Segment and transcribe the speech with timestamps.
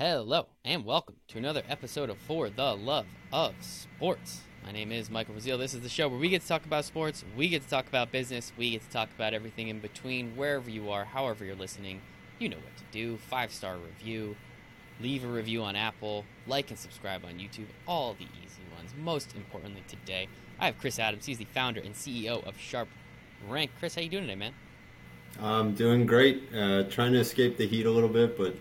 [0.00, 3.04] Hello, and welcome to another episode of For the Love
[3.34, 4.40] of Sports.
[4.64, 5.58] My name is Michael Rasile.
[5.58, 7.86] This is the show where we get to talk about sports, we get to talk
[7.86, 11.54] about business, we get to talk about everything in between, wherever you are, however you're
[11.54, 12.00] listening.
[12.38, 13.18] You know what to do.
[13.18, 14.36] Five star review,
[15.02, 18.94] leave a review on Apple, like and subscribe on YouTube, all the easy ones.
[18.96, 20.28] Most importantly today,
[20.58, 21.26] I have Chris Adams.
[21.26, 22.88] He's the founder and CEO of Sharp
[23.46, 23.70] Rank.
[23.78, 24.54] Chris, how you doing today, man?
[25.38, 26.44] I'm doing great.
[26.54, 28.56] Uh, trying to escape the heat a little bit, but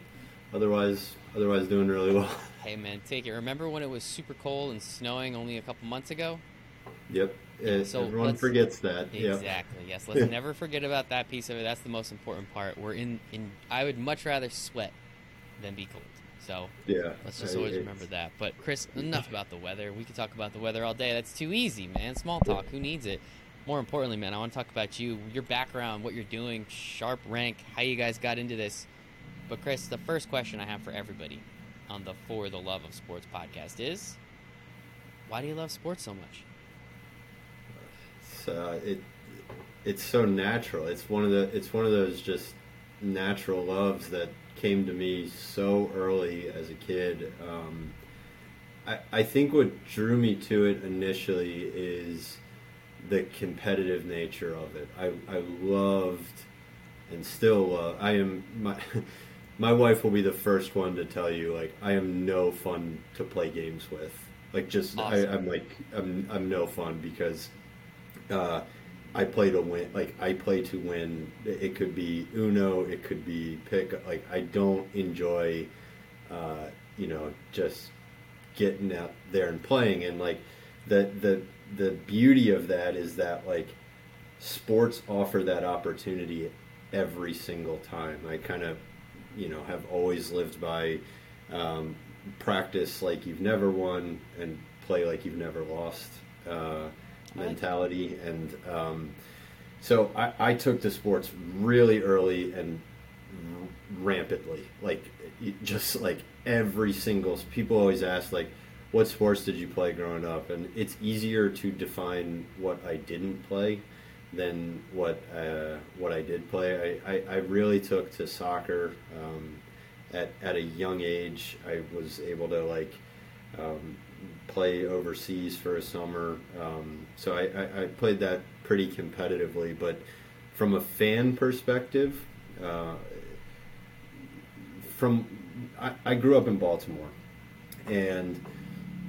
[0.54, 2.30] otherwise, otherwise doing really well.
[2.64, 3.32] Hey, man, take it.
[3.34, 6.40] Remember when it was super cold and snowing only a couple months ago?
[7.12, 7.34] Yep.
[7.62, 9.14] It, So everyone forgets that.
[9.14, 9.36] Yep.
[9.36, 9.84] Exactly.
[9.88, 10.08] Yes.
[10.08, 11.64] Let's never forget about that piece of it.
[11.64, 12.78] That's the most important part.
[12.78, 13.20] We're in.
[13.32, 13.52] In.
[13.70, 14.94] I would much rather sweat
[15.62, 16.04] than be cold.
[16.46, 17.14] So Yeah.
[17.26, 18.32] let's just I- always remember that.
[18.40, 19.92] But Chris, enough about the weather.
[19.94, 21.12] We could talk about the weather all day.
[21.14, 22.16] That's too easy, man.
[22.16, 22.66] Small talk.
[22.68, 23.20] Who needs it?
[23.68, 27.20] More importantly, man, I want to talk about you, your background, what you're doing, sharp
[27.28, 28.88] rank, how you guys got into this.
[29.50, 31.42] But Chris, the first question I have for everybody
[31.90, 34.16] on the For the Love of Sports podcast is,
[35.28, 36.44] why do you love sports so much?
[38.22, 39.02] It's, uh, it
[39.86, 40.86] it's so natural.
[40.86, 42.54] It's one of the it's one of those just
[43.02, 47.34] natural loves that came to me so early as a kid.
[47.42, 47.92] Um,
[48.86, 52.38] I I think what drew me to it initially is
[53.10, 54.88] the competitive nature of it.
[54.98, 56.44] I I loved
[57.12, 57.98] and still love.
[58.00, 58.78] I am my.
[59.60, 63.04] My wife will be the first one to tell you, like, I am no fun
[63.16, 64.14] to play games with.
[64.54, 65.34] Like, just I, Awesome.
[65.34, 67.50] I'm like, I'm, I'm no fun because
[68.32, 68.62] uh,
[69.14, 69.90] I play to win.
[69.94, 71.32] Like I play to win.
[71.46, 72.82] It could be Uno.
[72.86, 74.06] It could be pick.
[74.06, 75.68] Like I don't enjoy,
[76.30, 77.92] uh, you know, just
[78.56, 80.04] getting out there and playing.
[80.04, 80.40] And like
[80.88, 81.42] the the
[81.76, 83.68] the beauty of that is that like
[84.40, 86.52] sports offer that opportunity
[86.94, 88.20] every single time.
[88.28, 88.78] I kind of,
[89.38, 91.00] you know, have always lived by
[91.52, 91.96] um,
[92.40, 96.12] practice like you've never won and play like you've never lost
[96.50, 96.88] uh,
[97.36, 98.18] mentality.
[98.24, 99.12] And um,
[99.82, 102.82] so I, I took to sports really early and
[104.00, 105.04] rampantly, like
[105.64, 107.38] just like every single.
[107.52, 108.50] People always ask like,
[108.92, 113.48] "What sports did you play growing up?" And it's easier to define what I didn't
[113.48, 113.82] play
[114.34, 117.00] than what uh, what I did play.
[117.06, 119.56] I, I, I really took to soccer um,
[120.14, 121.58] at at a young age.
[121.68, 122.94] I was able to like
[123.58, 123.98] um,
[124.48, 129.78] play overseas for a summer, um, so I, I, I played that pretty competitively.
[129.78, 130.00] But
[130.54, 132.26] from a fan perspective,
[132.64, 132.96] uh,
[134.98, 135.26] from
[135.80, 137.10] I, I grew up in Baltimore,
[137.88, 138.46] and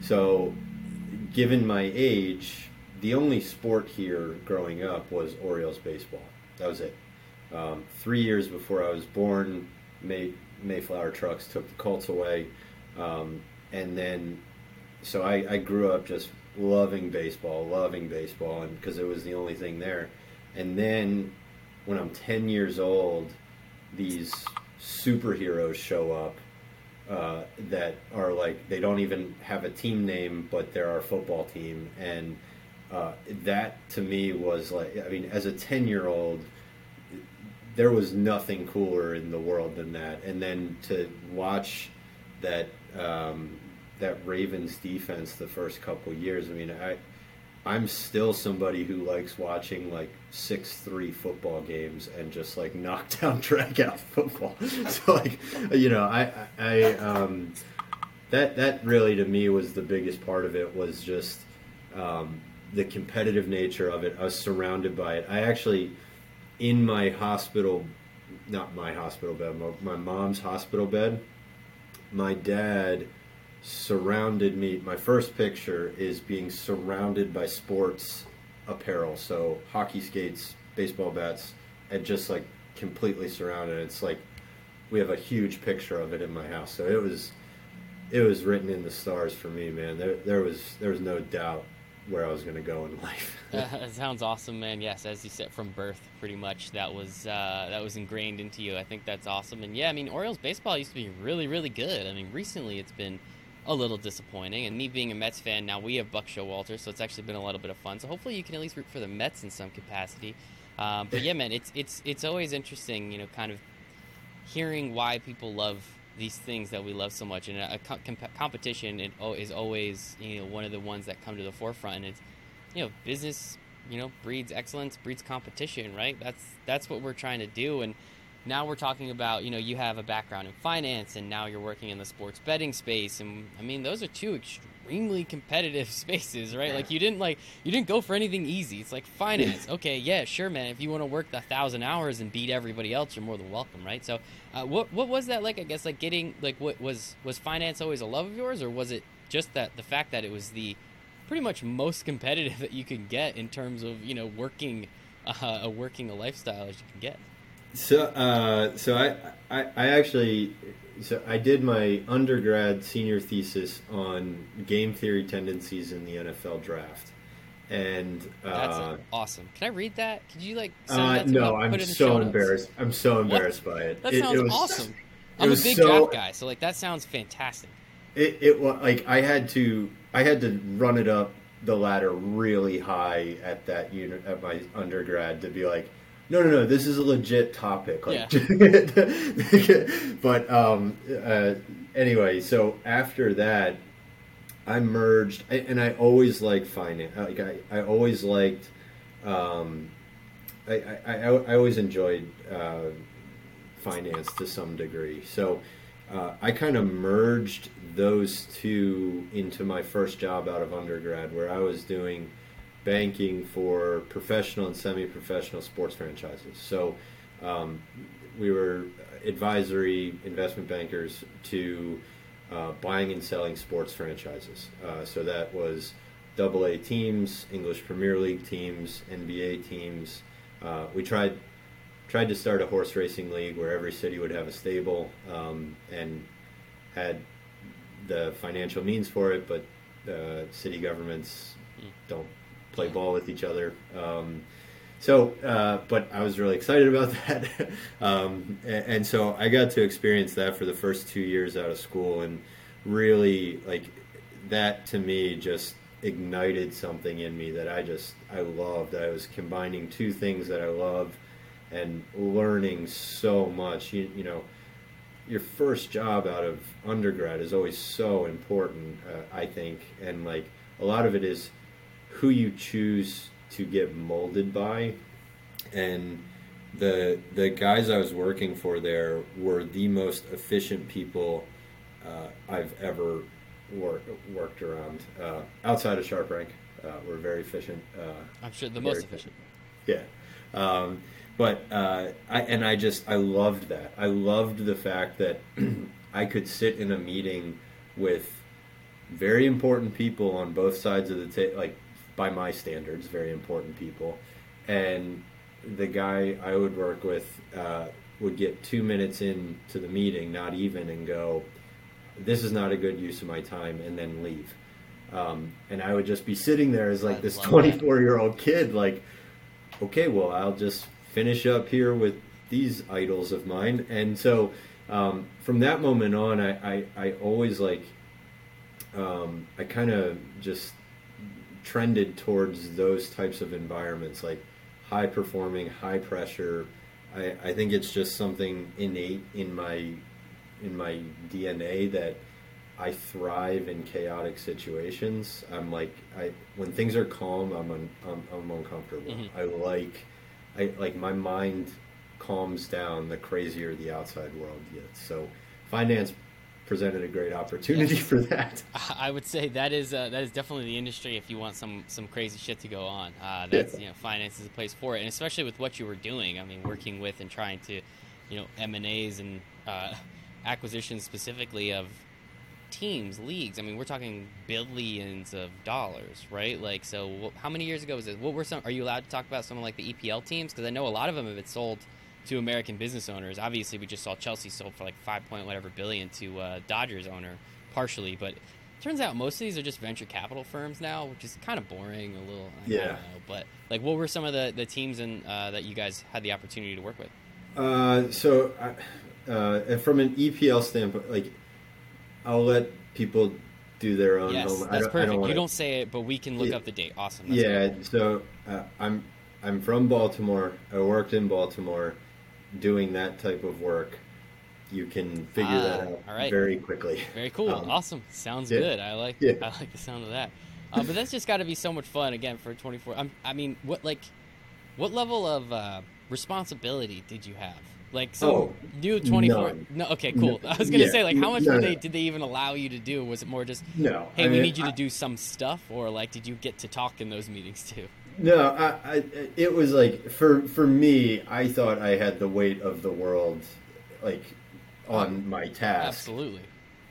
[0.01, 0.55] so
[1.35, 2.70] given my age,
[3.01, 6.23] the only sport here growing up was Orioles baseball.
[6.59, 6.95] That was it.
[7.53, 9.69] Um, three years before I was born,
[10.03, 12.47] May, Mayflower trucks took the Colts away,
[12.99, 13.41] um,
[13.73, 14.41] and then
[15.03, 19.35] so I, I grew up just loving baseball, loving baseball, and because it was the
[19.35, 20.11] only thing there.
[20.55, 21.33] And then
[21.87, 23.31] when I'm 10 years old,
[23.97, 24.33] these
[24.81, 26.37] superheroes show up
[27.09, 31.45] uh, that are like they don't even have a team name, but they're our football
[31.47, 32.37] team, and
[32.93, 33.13] uh,
[33.45, 36.41] that to me was like I mean, as a 10 year old,
[37.77, 40.23] there was nothing cooler in the world than that.
[40.25, 41.91] And then to watch
[42.41, 42.69] that
[42.99, 43.57] um,
[44.01, 46.97] that Ravens defense the first couple years, I mean, I
[47.65, 53.41] I'm still somebody who likes watching like six three football games and just like knockdown
[53.41, 54.57] drag out football.
[54.89, 55.39] so like
[55.71, 57.53] you know, I I um,
[58.31, 61.41] that that really to me was the biggest part of it was just
[61.95, 62.41] um,
[62.73, 64.17] the competitive nature of it.
[64.19, 65.27] I was surrounded by it.
[65.29, 65.93] I actually
[66.61, 67.87] in my hospital,
[68.47, 71.21] not my hospital bed, my, my mom's hospital bed.
[72.13, 73.09] My dad
[73.63, 74.81] surrounded me.
[74.85, 78.27] My first picture is being surrounded by sports
[78.69, 81.55] apparel, so hockey skates, baseball bats,
[81.91, 82.45] and just like
[82.77, 83.79] completely surrounded.
[83.79, 84.19] It's like
[84.91, 86.73] we have a huge picture of it in my house.
[86.73, 87.33] So it was
[88.11, 89.99] it was written in the stars for me, man.
[89.99, 91.65] There there was there was no doubt
[92.11, 93.37] where I was going to go in life.
[93.51, 94.81] Uh, sounds awesome, man.
[94.81, 98.63] Yes, as you said, from birth, pretty much that was uh, that was ingrained into
[98.63, 98.77] you.
[98.77, 99.65] I think that's awesome.
[99.65, 102.07] And yeah, I mean, Orioles baseball used to be really, really good.
[102.07, 103.19] I mean, recently it's been
[103.67, 104.67] a little disappointing.
[104.67, 107.37] And me being a Mets fan, now we have Buck Showalter, so it's actually been
[107.37, 107.99] a little bit of fun.
[107.99, 110.37] So hopefully you can at least root for the Mets in some capacity.
[110.79, 113.59] Um, but yeah, man, it's it's it's always interesting, you know, kind of
[114.47, 115.85] hearing why people love
[116.21, 117.49] these things that we love so much.
[117.49, 121.07] And uh, a, co- comp- competition it, is always you know one of the ones
[121.07, 121.97] that come to the forefront.
[121.97, 122.21] And it's
[122.75, 123.59] you know business
[123.91, 127.95] you know breeds excellence breeds competition right that's that's what we're trying to do and
[128.47, 131.61] now we're talking about you know you have a background in finance and now you're
[131.61, 133.21] working in the sports betting space.
[133.21, 136.75] And i mean those are two extremely competitive spaces right?
[136.75, 138.81] Like you didn't like you didn't go for anything easy.
[138.81, 139.67] It's like finance.
[139.81, 140.67] Okay yeah sure man.
[140.67, 143.51] If you want to work a thousand hours and beat everybody else you're more than
[143.51, 144.05] welcome right?
[144.05, 144.19] So
[144.55, 147.81] uh, what what was that like i guess like getting like what was was finance
[147.81, 148.63] always a love of yours?
[148.63, 150.77] Or was it just that the fact that it was the
[151.29, 154.89] pretty much most competitive that you can get in terms of you know working
[155.27, 157.19] uh, a working a lifestyle as you can get
[157.75, 159.17] so, uh, so I,
[159.51, 160.55] I, I actually,
[161.01, 167.13] so I did my undergrad senior thesis on game theory tendencies in the NFL draft,
[167.69, 169.49] and that's uh, awesome.
[169.55, 170.29] Can I read that?
[170.31, 170.73] Could you like?
[170.87, 171.57] Send uh, that to no?
[171.57, 172.71] I'm Put it in the so embarrassed.
[172.79, 174.03] I'm so embarrassed by it.
[174.03, 174.93] That It- sounds it was- awesome.
[175.39, 177.71] it I'm a big so- draft guy, so like that sounds fantastic.
[178.15, 181.33] It, it was like I had to, I had to run it up
[181.63, 185.89] the ladder really high at that unit at my undergrad to be like,
[186.31, 188.07] no, no, no, this is a legit topic.
[188.07, 188.31] Like,
[190.23, 191.55] but um, uh,
[191.95, 193.77] anyway, so after that,
[194.67, 197.17] I merged, I- and I always liked finance.
[197.17, 198.69] Like I, I always liked,
[199.25, 199.91] um,
[200.69, 200.75] I,
[201.07, 201.17] I, I,
[201.53, 202.91] I always enjoyed uh,
[203.81, 205.25] finance to some degree.
[205.25, 205.61] So
[206.13, 211.51] uh, I kind of merged those two into my first job out of undergrad, where
[211.51, 212.31] I was doing
[212.85, 216.57] banking for professional and semi-professional sports franchises.
[216.57, 216.95] So
[217.43, 217.83] um,
[218.39, 218.85] we were
[219.25, 222.01] advisory investment bankers to
[222.51, 224.69] uh, buying and selling sports franchises.
[224.85, 225.93] Uh, so that was
[226.37, 230.23] double A teams, English Premier League teams, NBA teams.
[230.63, 231.39] Uh, we tried
[232.09, 235.77] tried to start a horse racing league where every city would have a stable um,
[235.93, 236.27] and
[236.95, 237.21] had
[238.09, 239.65] the financial means for it, but
[240.13, 241.55] uh, city governments
[242.09, 242.27] don't
[242.81, 243.75] play ball with each other.
[243.95, 244.43] Um,
[245.01, 249.71] so, uh, but I was really excited about that, um, and, and so I got
[249.73, 252.43] to experience that for the first two years out of school, and
[252.87, 253.85] really like
[254.49, 258.95] that to me just ignited something in me that I just I loved.
[258.95, 261.13] I was combining two things that I love
[261.71, 263.93] and learning so much.
[263.93, 264.43] You, you know,
[265.29, 270.47] your first job out of undergrad is always so important, uh, I think, and like
[270.81, 271.51] a lot of it is
[272.21, 274.95] who you choose to get molded by,
[275.73, 276.23] and
[276.75, 281.45] the the guys I was working for there were the most efficient people
[282.07, 283.23] uh, I've ever
[283.73, 286.49] worked worked around uh, outside of SharpRank.
[286.85, 287.83] Uh, we're very efficient.
[287.99, 288.13] Uh,
[288.43, 289.33] I'm sure the most efficient.
[289.87, 290.03] yeah.
[290.53, 291.03] Um,
[291.39, 293.93] but uh, I and I just I loved that.
[293.97, 295.41] I loved the fact that
[296.13, 297.59] I could sit in a meeting
[297.97, 298.31] with
[299.11, 301.77] very important people on both sides of the table, like
[302.21, 304.19] by my standards, very important people,
[304.69, 305.25] and
[305.79, 307.27] the guy I would work with
[307.57, 307.87] uh,
[308.21, 311.43] would get two minutes into the meeting, not even, and go,
[312.19, 314.53] "This is not a good use of my time," and then leave.
[315.15, 318.37] Um, and I would just be sitting there as like I this 24 year old
[318.37, 319.03] kid, like,
[319.83, 323.87] okay, well, I'll just finish up here with these idols of mine.
[323.89, 324.53] And so
[324.91, 327.83] um, from that moment on, I, I, I always like,
[328.95, 330.75] um, I kind of just
[331.75, 334.43] trended towards those types of environments, like
[334.89, 336.67] high performing, high pressure.
[337.15, 339.93] I, I think it's just something innate in my
[340.63, 341.01] in my
[341.33, 342.17] DNA that
[342.79, 345.45] I thrive in chaotic situations.
[345.53, 349.13] I'm like I when things are calm, I'm un, I'm, I'm uncomfortable.
[349.13, 349.29] Mhm.
[349.37, 350.05] I like
[350.59, 351.71] I like my mind
[352.19, 355.01] calms down the crazier the outside world gets.
[355.07, 355.29] So
[355.71, 356.13] finance
[356.71, 358.63] presented a great opportunity for that.
[358.97, 361.83] I would say that is uh, that is definitely the industry if you want some
[361.89, 363.13] some crazy shit to go on.
[363.21, 365.85] Uh, that's you know finance is a place for it, and especially with what you
[365.85, 366.39] were doing.
[366.39, 367.81] I mean, working with and trying to,
[368.31, 369.95] you know, M and A's and uh,
[370.47, 371.89] acquisitions specifically of
[372.71, 373.59] teams, leagues.
[373.59, 376.61] I mean, we're talking billions of dollars, right?
[376.61, 378.21] Like, so how many years ago was it?
[378.21, 378.63] What were some?
[378.65, 380.53] Are you allowed to talk about something like the EPL teams?
[380.53, 381.79] Because I know a lot of them have been sold
[382.27, 383.39] to American business owners.
[383.39, 387.07] Obviously, we just saw Chelsea sold for like five point whatever billion to uh, Dodgers
[387.07, 387.37] owner
[387.75, 388.35] partially, but
[388.81, 391.69] turns out most of these are just venture capital firms now, which is kind of
[391.69, 392.51] boring, a little.
[392.67, 392.79] I, Yeah.
[392.87, 395.75] don't know, but like, what were some of the the teams and uh, that you
[395.75, 397.11] guys had the opportunity to work with?
[397.57, 401.31] Uh, so, I- uh, from an EPL standpoint, like
[402.25, 403.33] I'll let people
[403.79, 404.69] do their own yes, home.
[404.71, 405.11] That's perfect.
[405.13, 406.57] don't wanna, you don't say it, but we can look Yeah.
[406.57, 406.93] up the date.
[406.97, 407.29] Awesome.
[407.29, 407.69] That's yeah.
[407.69, 407.87] good.
[407.87, 409.05] So uh, I'm
[409.43, 410.53] I'm from Baltimore.
[410.73, 411.95] I worked in Baltimore,
[412.59, 413.99] doing that type of work.
[414.73, 416.31] You can figure Ah, that out all right.
[416.31, 417.03] very quickly.
[417.15, 417.51] Very cool.
[417.51, 418.03] Um, awesome.
[418.11, 418.61] Sounds yeah.
[418.61, 418.81] good.
[418.81, 419.17] I like.
[419.21, 419.33] Yeah.
[419.43, 420.31] I like the sound of that.
[420.73, 422.95] Uh, but that's just got to be so much fun again for 24.
[422.97, 423.99] I'm, I mean, what like,
[424.77, 427.59] what level of uh, responsibility did you have
[427.93, 429.55] Like so, oh, do twenty four.
[429.71, 430.39] No, okay, cool.
[430.43, 431.75] No, I was gonna yeah, say like, how much no, were they?
[431.75, 433.05] Did they even allow you to do?
[433.05, 434.07] Was it more just no?
[434.15, 436.59] Hey, I we mean, need you to do some stuff, or like, did you get
[436.59, 437.89] to talk in those meetings too?
[438.19, 439.05] No, I, I,
[439.37, 443.43] it was like for for me, I thought I had the weight of the world,
[444.03, 444.23] like
[444.89, 446.01] on my task.
[446.01, 446.43] Absolutely.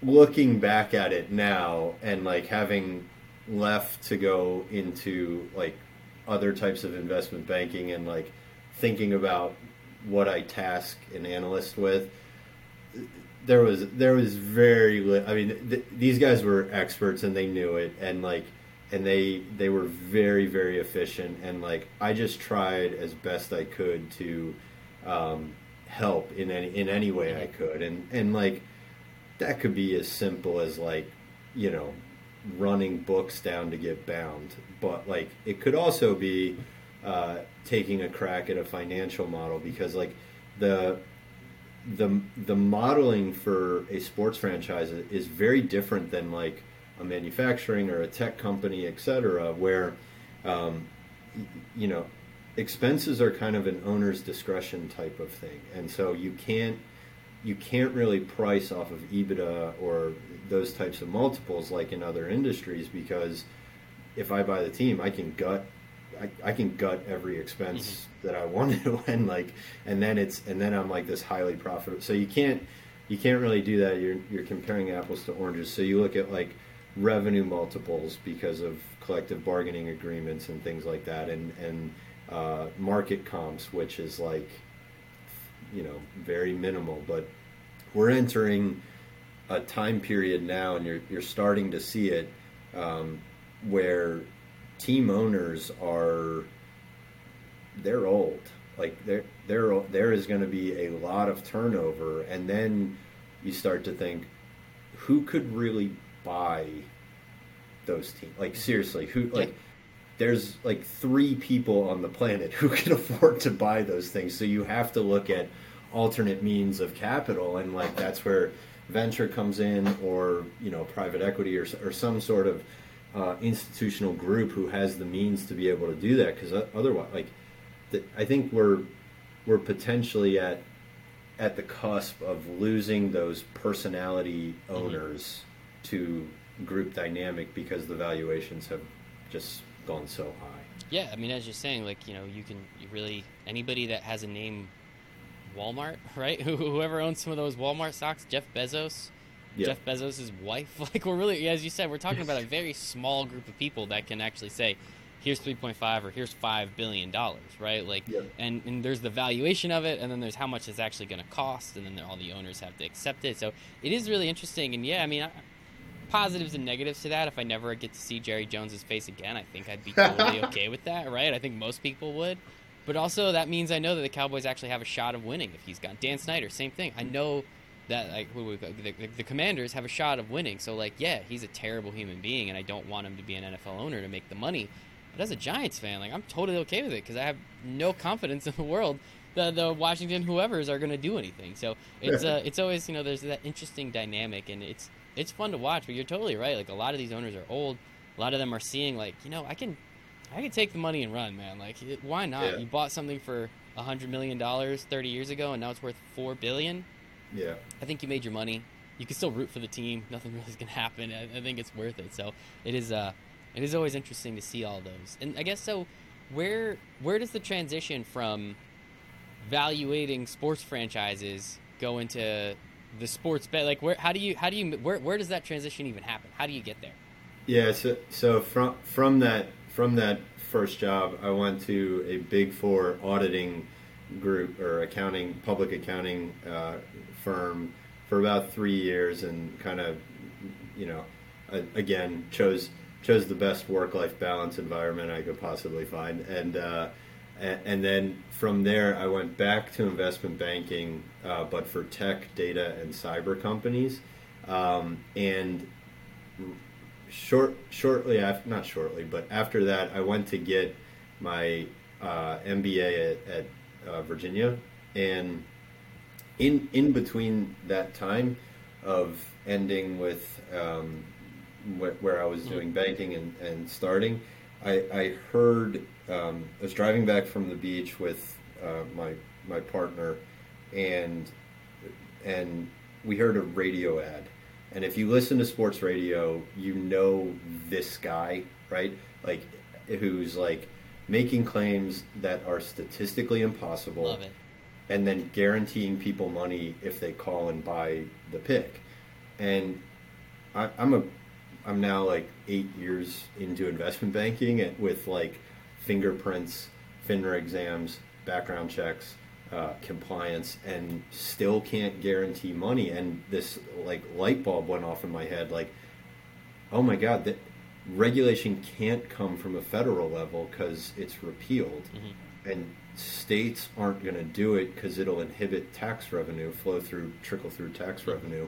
[0.02, 3.08] Looking back at it now, and like having
[3.48, 5.76] left to go into like
[6.28, 8.32] other types of investment banking and like
[8.78, 9.56] thinking about
[10.06, 12.10] what I task an analyst with,
[13.46, 17.48] there was there was very li- I mean th- these guys were experts and they
[17.48, 18.46] knew it and like
[18.92, 23.64] and they they were very very efficient and like I just tried as best I
[23.64, 24.56] could to
[25.06, 25.54] um,
[25.90, 27.82] help in any in any way I could.
[27.82, 28.62] And and like
[29.40, 31.12] that could be as simple as like
[31.56, 31.94] you know
[32.58, 34.56] running books down to get bound.
[34.80, 36.58] But like it could also be
[37.04, 40.16] uh, taking a crack at a financial model because like
[40.60, 41.00] the
[41.96, 46.64] the the modeling for a sports franchise is very different than like
[47.00, 49.96] a manufacturing or a tech company, et cetera, where
[50.46, 50.88] um,
[51.76, 52.06] you know
[52.58, 56.78] expenses are kind of an owner's discretion type of thing, and so you can't
[57.44, 60.14] you can't really price off of EBITDA or
[60.50, 63.46] those types of multiples like in other industries because
[64.16, 65.66] if I buy the team, I can gut
[66.20, 68.28] I, I can gut every expense mm-hmm.
[68.28, 69.02] that I want to.
[69.08, 69.54] And like
[69.86, 72.66] and then it's and then I'm like this highly profitable so you can't
[73.08, 74.00] you can't really do that.
[74.00, 75.72] You're you're comparing apples to oranges.
[75.72, 76.50] So you look at like
[76.98, 81.94] revenue multiples because of collective bargaining agreements and things like that and and
[82.30, 84.50] uh, market comps which is like
[85.74, 87.28] you know very minimal but
[87.94, 88.82] we're entering
[89.50, 92.32] a time period now and you're you're starting to see it
[92.76, 93.20] um,
[93.68, 94.22] where
[94.78, 96.44] team owners are
[97.84, 98.42] they're old.
[98.78, 102.98] Like there there there is going to be a lot of turnover, and then
[103.44, 104.26] you start to think,
[104.96, 105.92] who could really
[106.24, 106.68] buy
[107.86, 108.38] those teams?
[108.38, 109.54] Like seriously, who like?
[110.18, 114.38] There's like three people on the planet who can afford to buy those things.
[114.38, 115.48] So you have to look at
[115.94, 118.52] alternate means of capital, and like that's where
[118.90, 122.64] venture comes in, or you know, private equity, or or some sort of
[123.16, 126.36] uh, institutional group who has the means to be able to do that.
[126.36, 127.28] Because otherwise, like,
[127.92, 128.80] the, I think we're
[129.46, 130.62] we're potentially at
[131.40, 134.76] at the cusp of losing those personality mm-hmm.
[134.76, 135.49] owners mm-hmm.
[135.90, 136.28] To
[136.66, 138.82] group dynamic because the valuations have
[139.32, 140.60] just gone so high.
[140.90, 144.04] Yeah, I mean, as you're saying, like you know, you can you really anybody that
[144.04, 144.70] has a name,
[145.58, 146.42] Walmart, right?
[146.42, 149.10] Whoever owns some of those Walmart stocks, Jeff Bezos,
[149.56, 149.68] yeah.
[149.68, 150.80] Jeff Bezos' wife.
[150.94, 153.88] Like we're really, as you said, we're talking about a very small group of people
[153.88, 154.78] that can actually say,
[155.20, 157.86] "Here's 3.5 or here's five billion dollars," right?
[157.86, 158.22] Like, yeah.
[158.40, 161.22] and and there's the valuation of it, and then there's how much it's actually going
[161.22, 163.38] to cost, and then all the owners have to accept it.
[163.38, 163.52] So
[163.84, 165.24] it is really interesting, and yeah, I mean.
[165.24, 165.30] I,
[166.10, 167.28] positives and negatives to that.
[167.28, 170.44] If I never get to see Jerry Jones's face again, I think I'd be totally
[170.46, 171.34] okay with that, right?
[171.34, 172.38] I think most people would.
[172.86, 175.52] But also, that means I know that the Cowboys actually have a shot of winning
[175.54, 175.98] if he's gone.
[176.02, 176.92] Dan Snyder, same thing.
[176.98, 177.44] I know
[177.90, 181.48] that like the, the, commanders have a shot of winning so like yeah he's a
[181.48, 184.30] terrible human being and i don't want him to be an nfl owner to make
[184.30, 184.70] the money
[185.12, 187.36] but as a giants fan like i'm totally okay with it because i have
[187.66, 188.98] no confidence in the world
[189.36, 192.94] that the washington whoever's are going to do anything so it's uh, it's always you
[192.94, 196.56] know there's that interesting dynamic and it's it's fun to watch but you're totally right
[196.56, 197.78] like a lot of these owners are old
[198.18, 199.76] a lot of them are seeing like you know i can
[200.36, 202.58] i can take the money and run man like why not yeah.
[202.58, 205.96] you bought something for a hundred million dollars 30 years ago and now it's worth
[206.16, 206.84] four billion
[207.34, 207.56] yeah.
[207.82, 208.64] I think you made your money.
[208.98, 210.04] You can still root for the team.
[210.10, 211.12] Nothing really is going to happen.
[211.12, 212.14] I, I, think it's worth it.
[212.14, 212.92] So it is.
[212.92, 213.12] Uh,
[213.56, 215.18] it is always interesting to see all those.
[215.22, 215.88] And I guess so.
[216.34, 218.56] Where where does the transition from
[219.50, 222.56] valuating sports franchises go into
[222.98, 223.66] the sports bet?
[223.66, 223.96] Like where?
[223.96, 224.36] How do you?
[224.36, 224.78] How do you?
[224.78, 226.30] Where where does that transition even happen?
[226.38, 226.94] How do you get there?
[227.46, 227.72] Yeah.
[227.72, 230.20] So so from from that from that
[230.52, 233.68] first job, I went to a big four auditing
[234.20, 236.78] group or accounting, public accounting uh,
[237.24, 237.74] firm
[238.08, 239.98] for about three years, and kind of,
[240.76, 241.06] you know,
[241.76, 242.70] again chose
[243.02, 246.90] chose the best work life balance environment I could possibly find, and uh,
[247.40, 252.76] and then from there I went back to investment banking, uh, but for tech, data,
[252.82, 254.02] and cyber companies,
[254.48, 255.68] um, and
[257.10, 260.76] short shortly after not shortly, but after that I went to get
[261.20, 261.66] my
[262.02, 263.46] uh, MBA at, at
[263.88, 264.58] uh, Virginia,
[264.96, 265.44] and
[266.38, 268.38] in in between that time
[268.84, 271.04] of ending with um,
[271.80, 274.22] wh- where I was doing banking and, and starting,
[274.64, 279.14] I, I heard um, I was driving back from the beach with uh, my
[279.48, 280.16] my partner,
[280.74, 281.30] and
[282.26, 282.70] and
[283.06, 284.26] we heard a radio ad.
[284.72, 287.34] And if you listen to sports radio, you know
[287.70, 288.94] this guy, right?
[289.24, 289.42] Like
[289.88, 290.68] who's like
[291.08, 294.20] making claims that are statistically impossible.
[294.90, 298.82] And then guaranteeing people money if they call and buy the pick.
[299.38, 299.82] And
[300.56, 301.04] I, I'm a
[301.66, 305.40] I'm now like eight years into investment banking and with like
[305.94, 306.68] fingerprints,
[307.08, 309.16] FINRA exams, background checks,
[309.52, 312.92] uh, compliance, and still can't guarantee money.
[312.92, 315.74] And this like light bulb went off in my head, like,
[316.72, 317.40] oh my god, that
[317.96, 322.50] regulation can't come from a federal level because it's repealed, Mm-hmm.
[322.52, 327.50] and states aren't going to do it because it'll inhibit tax revenue flow through trickle
[327.50, 328.46] through tax revenue.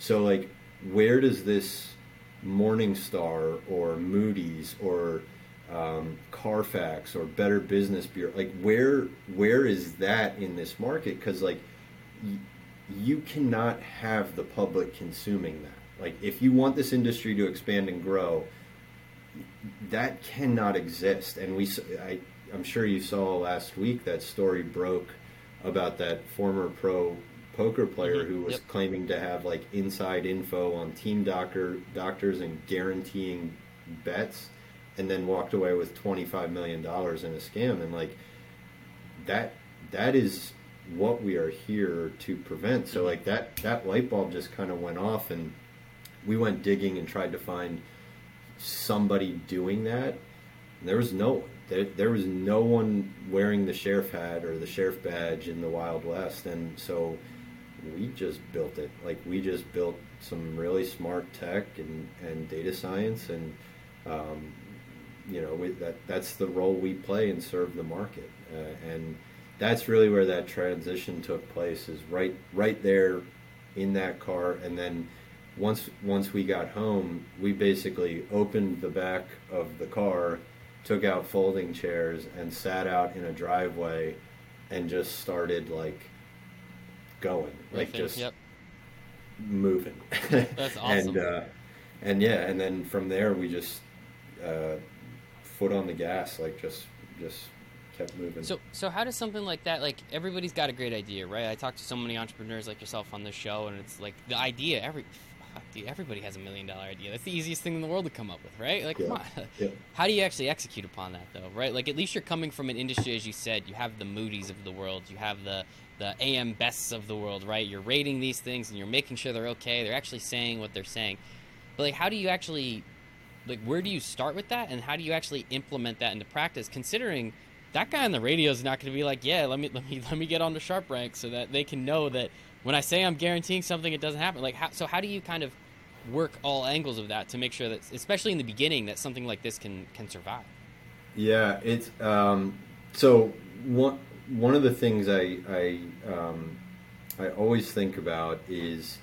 [0.00, 0.48] So like,
[0.90, 1.92] where does this
[2.44, 5.20] Morningstar or Moody's or
[5.72, 9.02] um, Carfax or Better Business Bureau like where
[9.34, 11.18] where is that in this market?
[11.18, 11.60] Because like
[12.24, 12.38] y-
[12.96, 16.02] you cannot have the public consuming that.
[16.02, 18.44] Like if you want this industry to expand and grow,
[19.90, 21.36] that cannot exist.
[21.36, 21.68] And we,
[22.52, 25.08] I'm sure you saw last week that story broke
[25.62, 27.16] about that former pro
[27.56, 28.28] poker player Mhm.
[28.28, 28.68] who was Yep.
[28.68, 33.52] claiming to have like inside info on team doctor doctors and guaranteeing
[34.04, 34.48] bets,
[34.98, 37.82] and then walked away with 25 million dollars in a scam.
[37.82, 38.16] And like
[39.26, 39.54] that,
[39.90, 40.52] that is
[40.94, 42.88] what we are here to prevent.
[42.88, 45.52] So like that that light bulb just kind of went off and
[46.26, 47.80] we went digging and tried to find
[48.58, 50.18] somebody doing that.
[50.80, 51.50] And there was no one.
[51.68, 55.68] There, there was no one wearing the sheriff hat or the sheriff badge in the
[55.68, 57.16] Wild West, and so
[57.96, 58.90] we just built it.
[59.04, 63.54] Like we just built some really smart tech and, and data science, and
[64.04, 64.52] um,
[65.28, 69.16] you know we, that that's the role we play and serve the market, uh, and
[69.58, 71.88] that's really where that transition took place.
[71.88, 73.20] Is right right there
[73.76, 75.08] in that car, and then
[75.56, 80.38] once once we got home, we basically opened the back of the car,
[80.84, 84.16] took out folding chairs, and sat out in a driveway,
[84.70, 86.00] and just started like
[87.20, 88.34] going, like Riffing, just yep.
[89.38, 90.00] moving.
[90.30, 91.08] That's awesome.
[91.08, 91.40] and uh,
[92.02, 93.80] and yeah, and then from there we just
[94.44, 94.76] uh,
[95.60, 96.86] foot on the gas, like just
[97.20, 97.44] just
[97.98, 98.42] kept moving.
[98.42, 99.82] So, so how does something like that?
[99.82, 101.48] Like everybody's got a great idea, right?
[101.48, 104.38] I talk to so many entrepreneurs like yourself on this show, and it's like the
[104.38, 104.80] idea.
[104.80, 105.04] Every,
[105.74, 107.10] dude, everybody has a million dollar idea.
[107.10, 108.86] That's the easiest thing in the world to come up with, right?
[108.86, 109.22] Like, come on.
[109.58, 109.68] Yeah.
[109.92, 111.74] How do you actually execute upon that, though, right?
[111.74, 113.64] Like, at least you're coming from an industry, as you said.
[113.66, 115.02] You have the Moody's of the world.
[115.08, 115.64] You have the
[115.98, 117.66] the AM bests of the world, right?
[117.66, 119.84] You're rating these things and you're making sure they're okay.
[119.84, 121.18] They're actually saying what they're saying.
[121.76, 122.82] But like, how do you actually,
[123.50, 126.24] like, where do you start with that, and how do you actually implement that into
[126.24, 126.68] practice?
[126.68, 127.32] Considering
[127.72, 129.88] that guy on the radio is not going to be like, yeah, let me let
[129.88, 132.30] me let me get on the sharp rank so that they can know that
[132.62, 134.42] when I say I'm guaranteeing something, it doesn't happen.
[134.42, 135.52] Like, how, so how do you kind of
[136.10, 139.26] work all angles of that to make sure that, especially in the beginning, that something
[139.26, 140.44] like this can can survive?
[141.16, 142.58] Yeah, it's um,
[142.92, 143.32] so
[143.64, 146.58] one one of the things I I um,
[147.18, 148.98] I always think about is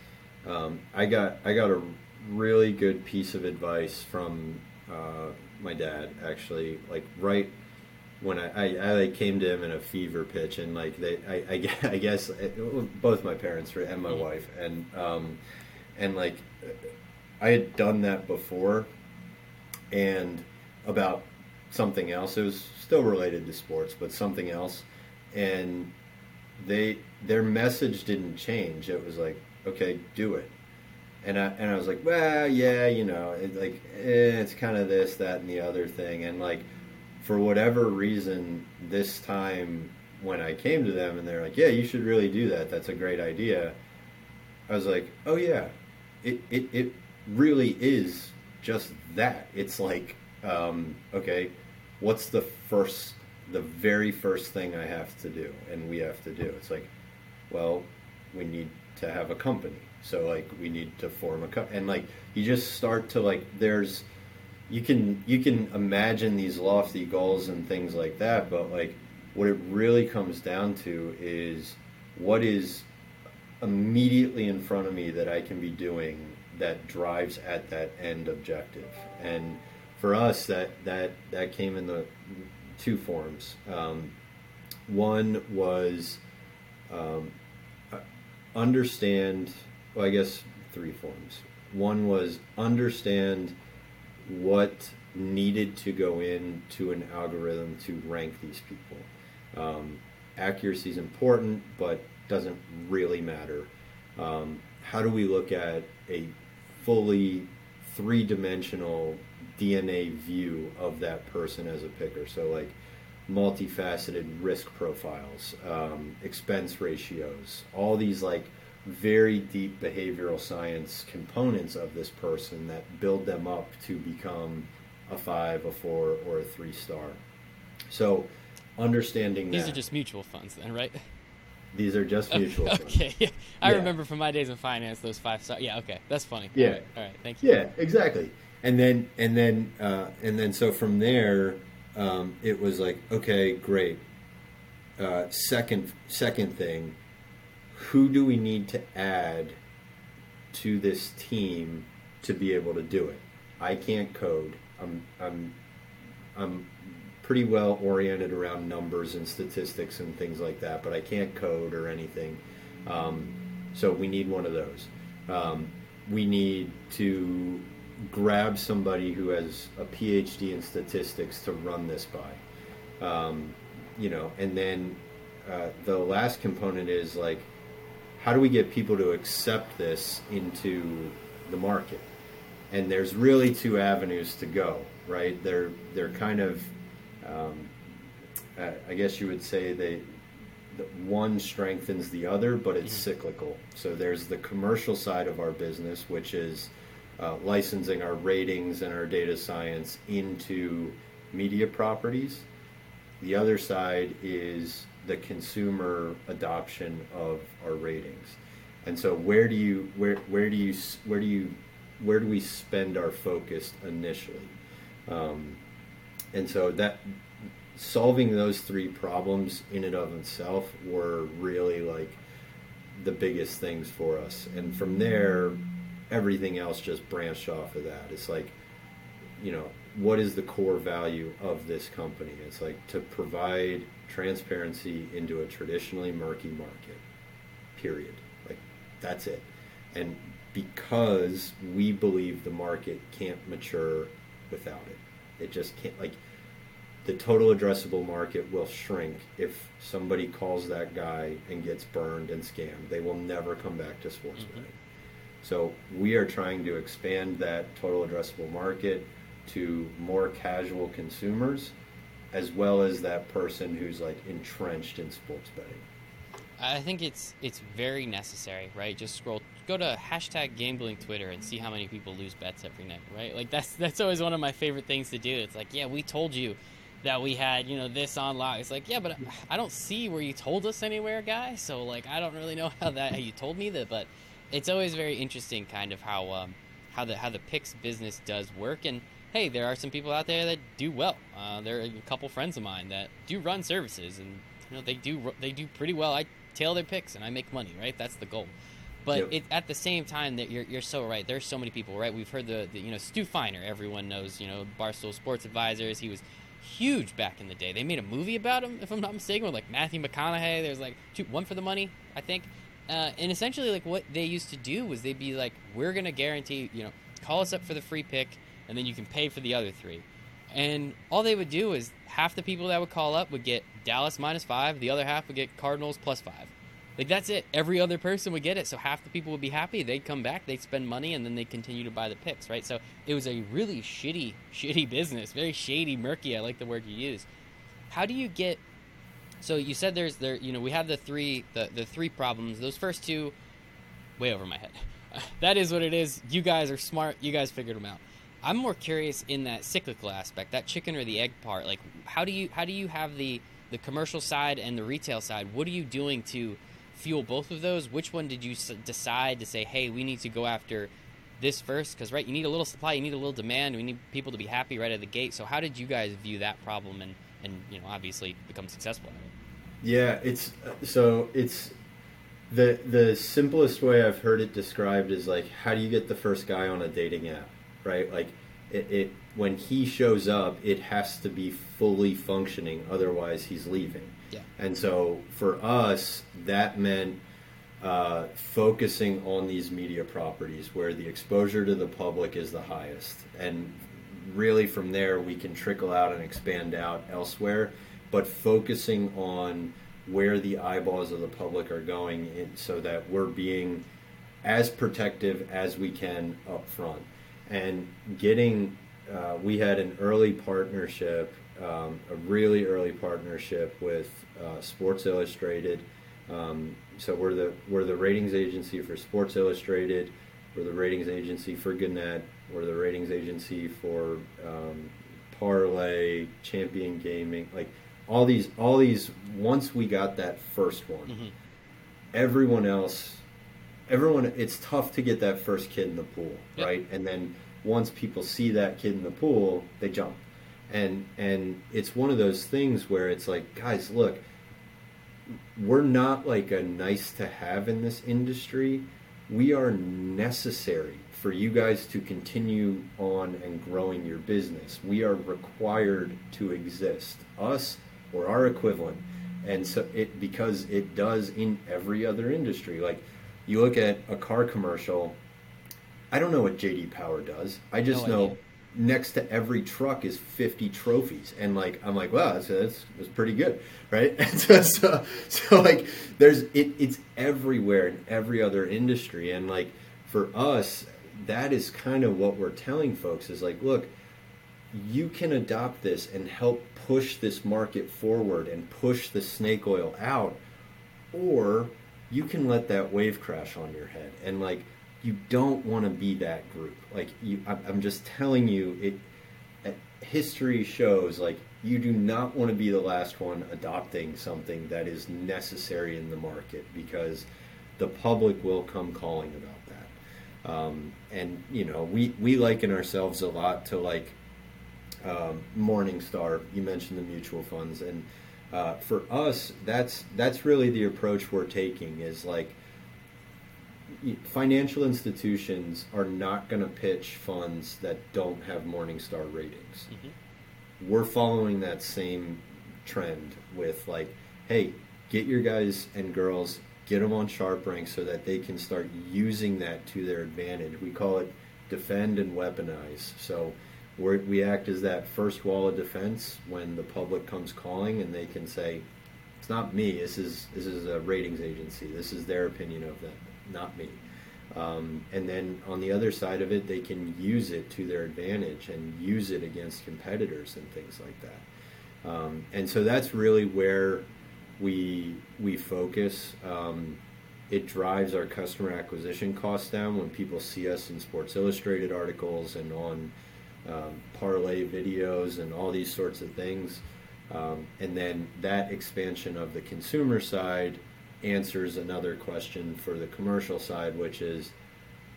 [0.46, 1.82] um, I got I got a
[2.32, 4.60] really good piece of advice from
[4.92, 5.28] uh,
[5.62, 7.50] my dad actually like right
[8.22, 11.54] when I, I, I came to him in a fever pitch and like they I,
[11.54, 14.20] I, gue- I guess it, both my parents and my Mhm.
[14.20, 15.38] wife and um,
[16.00, 16.36] and like
[17.42, 18.86] I had done that before
[19.92, 20.44] and
[20.86, 21.24] about
[21.72, 22.38] something else.
[22.38, 24.84] It was still related to sports, but something else.
[25.36, 25.92] And
[26.66, 28.90] they their message didn't change.
[28.90, 30.50] It was like, okay, do it.
[31.28, 34.78] And I and I was like, well, yeah, you know, it, like eh, it's kind
[34.78, 36.24] of this, that, and the other thing.
[36.24, 36.62] And like,
[37.22, 41.86] for whatever reason, this time when I came to them and they're like, yeah, you
[41.86, 42.72] should really do that.
[42.72, 43.74] That's a great idea.
[44.70, 45.68] I was like, oh yeah,
[46.24, 46.94] it it, it
[47.28, 48.30] really is
[48.62, 49.48] just that.
[49.54, 51.52] It's like, um, okay,
[52.00, 53.16] what's the first,
[53.52, 56.46] the very first thing I have to do, and we have to do?
[56.58, 56.88] It's like,
[57.52, 57.84] well,
[58.34, 61.88] we need to have a company, so like we need to form a company, and
[61.88, 64.04] like you just start to like there's,
[64.70, 68.96] you can you can imagine these lofty goals and things like that, but like
[69.34, 71.76] what it really comes down to is
[72.18, 72.84] what is
[73.62, 78.28] immediately in front of me that I can be doing that drives at that end
[78.28, 78.90] objective.
[79.22, 79.60] And
[80.00, 82.06] for us, that that that came in the
[82.80, 83.56] two forms.
[83.72, 84.12] Um,
[84.88, 86.18] one was
[86.92, 87.32] um,
[88.58, 89.54] understand.
[89.96, 90.44] Well, I guess
[90.74, 91.40] three forms.
[91.72, 93.56] One was understand
[94.28, 98.98] what needed to go into an algorithm to rank these people.
[99.56, 100.00] Um,
[100.38, 102.58] accuracy is important, but doesn't
[102.90, 103.68] really matter.
[104.20, 106.28] Um, how do we look at a
[106.84, 107.48] fully
[107.96, 109.18] three dimensional
[109.60, 112.28] DNA view of that person as a picker?
[112.28, 112.70] So, like
[113.30, 118.46] multifaceted risk profiles, um, expense ratios, all these like
[118.86, 124.66] very deep behavioral science components of this person that build them up to become
[125.12, 127.08] a five, a four, or a three star.
[127.90, 128.26] So,
[128.78, 130.92] understanding these that, are just mutual funds, then, right?
[131.76, 132.82] These are just mutual funds.
[132.96, 133.30] okay, yeah.
[133.62, 133.78] I Yeah.
[133.78, 135.60] remember from my days in finance those five star.
[135.60, 136.50] Yeah, okay, that's funny.
[136.56, 136.68] Yeah.
[136.68, 137.52] all right, all right thank you.
[137.52, 138.32] Yeah, exactly.
[138.64, 141.56] And then and then uh, and then so from there,
[141.98, 144.00] um, it was like okay, great.
[145.00, 146.96] Uh, second second thing,
[147.76, 149.54] who do we need to add
[150.54, 151.86] to this team
[152.22, 153.20] to be able to do it?
[153.60, 154.56] I can't code.
[154.80, 155.54] I'm I'm
[156.38, 156.70] I'm
[157.24, 161.74] pretty well oriented around numbers and statistics and things like that, but I can't code
[161.74, 162.38] or anything.
[162.86, 163.34] Um,
[163.74, 164.88] so we need one of those.
[165.28, 165.68] Um,
[166.10, 167.60] we need to
[168.12, 173.06] grab somebody who has a PhD in statistics to run this by.
[173.06, 173.54] Um,
[173.98, 174.96] you know, and then
[175.52, 177.40] uh, the last component is like,
[178.24, 181.12] how do we get people to accept this into
[181.50, 182.00] the market?
[182.72, 185.42] And there's really two avenues to go, right?
[185.44, 186.62] They're they're kind of,
[187.26, 187.70] um,
[188.58, 190.02] I guess you would say they,
[191.06, 193.56] one strengthens the other, but it's cyclical.
[193.76, 196.70] So there's the commercial side of our business, which is
[197.20, 200.92] uh, licensing our ratings and our data science into
[201.34, 202.42] media properties.
[203.22, 208.36] The other side is the consumer adoption of our ratings.
[208.86, 210.74] And so where do you where where do you
[211.06, 211.54] where do you
[212.04, 214.48] where do we spend our focus initially?
[215.10, 215.58] Um,
[216.34, 217.00] and so that
[217.76, 222.12] solving those three problems in and of itself were really like
[223.04, 224.48] the biggest things for us.
[224.56, 225.52] And from there,
[226.12, 228.06] everything else just branched off of that.
[228.12, 228.50] It's like,
[229.44, 232.32] you know, what is the core value of this company?
[232.46, 236.98] It's like to provide transparency into a traditionally murky market,
[237.78, 238.14] period.
[238.48, 238.58] Like,
[239.02, 239.42] that's it.
[239.96, 240.16] And
[240.54, 244.08] because we believe the market can't mature
[244.50, 246.14] without it, it just can't, like,
[247.06, 252.44] the total addressable market will shrink if somebody calls that guy and gets burned and
[252.44, 252.90] scammed.
[252.90, 254.48] They will never come back to sports Mhm.
[254.50, 254.72] betting.
[255.48, 259.08] So we are trying to expand that total addressable market
[259.54, 261.72] to more casual consumers,
[262.34, 265.80] as well as that person who's like entrenched in sports betting.
[266.60, 268.98] I think it's it's very necessary, right?
[268.98, 272.84] Just scroll, go to hashtag gambling Twitter and see how many people lose bets every
[272.84, 273.34] night, right?
[273.34, 275.34] Like that's that's always one of my favorite things to do.
[275.34, 276.58] It's like, yeah, we told you
[277.04, 278.60] that we had you know this on lock.
[278.60, 279.16] It's like, yeah, but
[279.50, 281.56] I don't see where you told us anywhere, guy.
[281.56, 284.08] So like, I don't really know how that how you told me that, but
[284.52, 286.56] it's always very interesting, kind of how um,
[286.94, 289.02] how the how the picks business does work and.
[289.34, 291.18] Hey, there are some people out there that do well.
[291.38, 294.40] Uh, there are a couple friends of mine that do run services, and
[294.72, 296.14] you know they do they do pretty well.
[296.14, 297.96] I tail their picks and I make money, right?
[297.98, 298.48] That's the goal.
[299.06, 299.28] But Yep.
[299.32, 301.28] it, at the same time, that you're, you're so right.
[301.28, 302.14] There's so many people, right?
[302.14, 303.62] We've heard the, the you know Stu Feiner.
[303.64, 306.00] Everyone knows, you know Barstool Sports Advisors.
[306.00, 306.24] He was
[306.62, 307.74] huge back in the day.
[307.74, 310.64] They made a movie about him, if I'm not mistaken, with like Matthew McConaughey.
[310.64, 312.44] There's like two, one for the money, I think.
[312.90, 316.12] Uh, and essentially, like what they used to do was they'd be like, "We're gonna
[316.12, 318.30] guarantee, you know, call us up for the free pick,
[318.68, 320.02] and then you can pay for the other three.
[320.54, 323.64] And all they would do is half the people that would call up would get
[323.84, 326.48] Dallas minus five, the other half would get Cardinals plus five.
[326.98, 327.46] Like that's it.
[327.54, 329.84] Every other person would get it, so half the people would be happy.
[329.84, 332.66] They'd come back, they'd spend money, and then they continue to buy the picks, right?
[332.66, 336.36] So it was a really shitty, shitty business, very shady, murky.
[336.36, 337.26] I like the word you use.
[337.90, 338.58] How do you get?
[339.48, 342.60] So you said there's there, you know, we have the three the the three problems.
[342.60, 343.32] Those first two,
[344.20, 344.72] way over my head.
[345.40, 346.22] that is what it is.
[346.30, 347.16] You guys are smart.
[347.22, 348.00] You guys figured them out.
[348.44, 351.66] I'm more curious in that cyclical aspect, that chicken or the egg part.
[351.66, 353.40] Like, how do you how do you have the
[353.72, 355.48] the commercial side and the retail side?
[355.54, 356.58] What are you doing to
[356.96, 357.90] fuel both of those?
[357.90, 360.90] Which one did you s- decide to say, hey, we need to go after
[361.40, 361.96] this first?
[361.96, 364.34] Because right, you need a little supply, you need a little demand, we need people
[364.34, 365.34] to be happy right at the gate.
[365.34, 367.16] So how did you guys view that problem and
[367.48, 369.32] and you know obviously become successful at it?
[369.88, 370.52] Yeah, it's
[370.84, 371.72] so it's
[372.52, 376.16] the the simplest way I've heard it described is like how do you get the
[376.16, 377.50] first guy on a dating app,
[377.84, 378.12] right?
[378.12, 378.28] Like
[378.72, 384.10] it, it when he shows up, it has to be fully functioning, otherwise he's leaving.
[384.32, 384.40] Yeah.
[384.60, 387.20] And so for us, that meant
[387.84, 393.20] uh, focusing on these media properties where the exposure to the public is the highest.
[393.40, 393.72] And
[394.36, 397.72] really from there, we can trickle out and expand out elsewhere,
[398.12, 399.74] but focusing on
[400.08, 403.84] where the eyeballs of the public are going in, so that we're being
[404.44, 407.02] as protective as we can up front.
[407.50, 407.88] And
[408.18, 408.78] getting
[409.14, 414.10] uh, we had an early partnership um, a really early partnership with
[414.44, 415.82] uh, sports illustrated.
[416.30, 420.12] Um, so we're the we're the ratings agency for sports illustrated.
[420.56, 424.90] We're the ratings agency for gannett we're the ratings agency for um,
[425.40, 427.70] parlay champion gaming like
[428.08, 431.30] all these all these once we got that first one Mhm.
[432.14, 433.18] everyone else
[433.90, 436.66] everyone it's tough to get that first kid in the pool Yep.
[436.68, 440.16] right and then once people see that kid in the pool they jump
[440.74, 444.18] and and it's one of those things where it's like guys look
[445.62, 448.84] we're not like a nice to have in this industry
[449.30, 454.80] we are necessary for you guys to continue on and growing your business.
[454.84, 457.78] We are required to exist us
[458.14, 458.98] or our equivalent.
[459.46, 462.80] And so it because it does in every other industry.
[462.80, 463.02] Like
[463.48, 465.16] you look at a car commercial
[466.12, 467.60] i don't know what jd power does.
[467.72, 468.38] I just No know
[468.76, 471.34] next to every truck is 50 trophies.
[471.40, 473.60] And like i'm like wow that's, that's, that's pretty good
[473.92, 474.14] right?
[474.20, 475.88] And so, so, so like
[476.20, 479.32] there's it, it's everywhere in every other industry.
[479.32, 479.72] And like
[480.06, 480.86] for us
[481.26, 483.88] that is kind of what we're telling folks is like look
[484.90, 489.96] you can adopt this and help push this market forward and push the snake oil
[490.00, 490.38] out
[491.14, 491.70] or
[492.10, 494.12] you can let that wave crash on your head.
[494.24, 494.64] And like
[495.04, 496.76] you don't want to be that group.
[496.94, 502.50] Like you I'm, just telling you it uh, history shows like you do not want
[502.50, 507.26] to be the last one adopting something that is necessary in the market because
[507.78, 509.57] the public will come calling about
[510.48, 514.12] um, and you know we we liken ourselves a lot to like
[515.06, 516.42] um, Morningstar.
[516.54, 518.04] You mentioned the mutual funds, and
[518.54, 522.00] uh, for us, that's that's really the approach we're taking.
[522.00, 522.54] Is like
[524.26, 529.88] financial institutions are not going to pitch funds that don't have Morningstar ratings.
[529.92, 530.12] Mhm.
[530.88, 532.40] We're following that same
[532.86, 534.14] trend with like,
[534.48, 534.74] hey,
[535.10, 539.60] get your guys and girls, get them on SharpRank so that they can start using
[539.60, 540.80] that to their advantage.
[540.82, 541.32] We call it
[541.70, 543.12] defend and weaponize.
[543.20, 543.54] So
[543.98, 548.26] we act as that first wall of defense when the public comes calling and they
[548.26, 548.82] can say,
[549.40, 550.00] it's not me.
[550.00, 551.88] This is this is a ratings agency.
[551.88, 553.14] This is their opinion of them,
[553.52, 553.90] not me.
[554.56, 558.04] Um, and then on the other side of it, they can use it to their
[558.04, 562.10] advantage and use it against competitors and things like that.
[562.10, 564.02] Um, and so that's really where
[564.60, 566.34] we we focus.
[566.46, 566.98] Um,
[567.50, 572.58] it drives our customer acquisition costs down when people see us in Sports Illustrated articles
[572.58, 573.12] and on
[573.70, 576.82] um, parlay videos and all these sorts of things.
[577.32, 580.80] Um, and then that expansion of the consumer side
[581.24, 584.52] answers another question for the commercial side, which is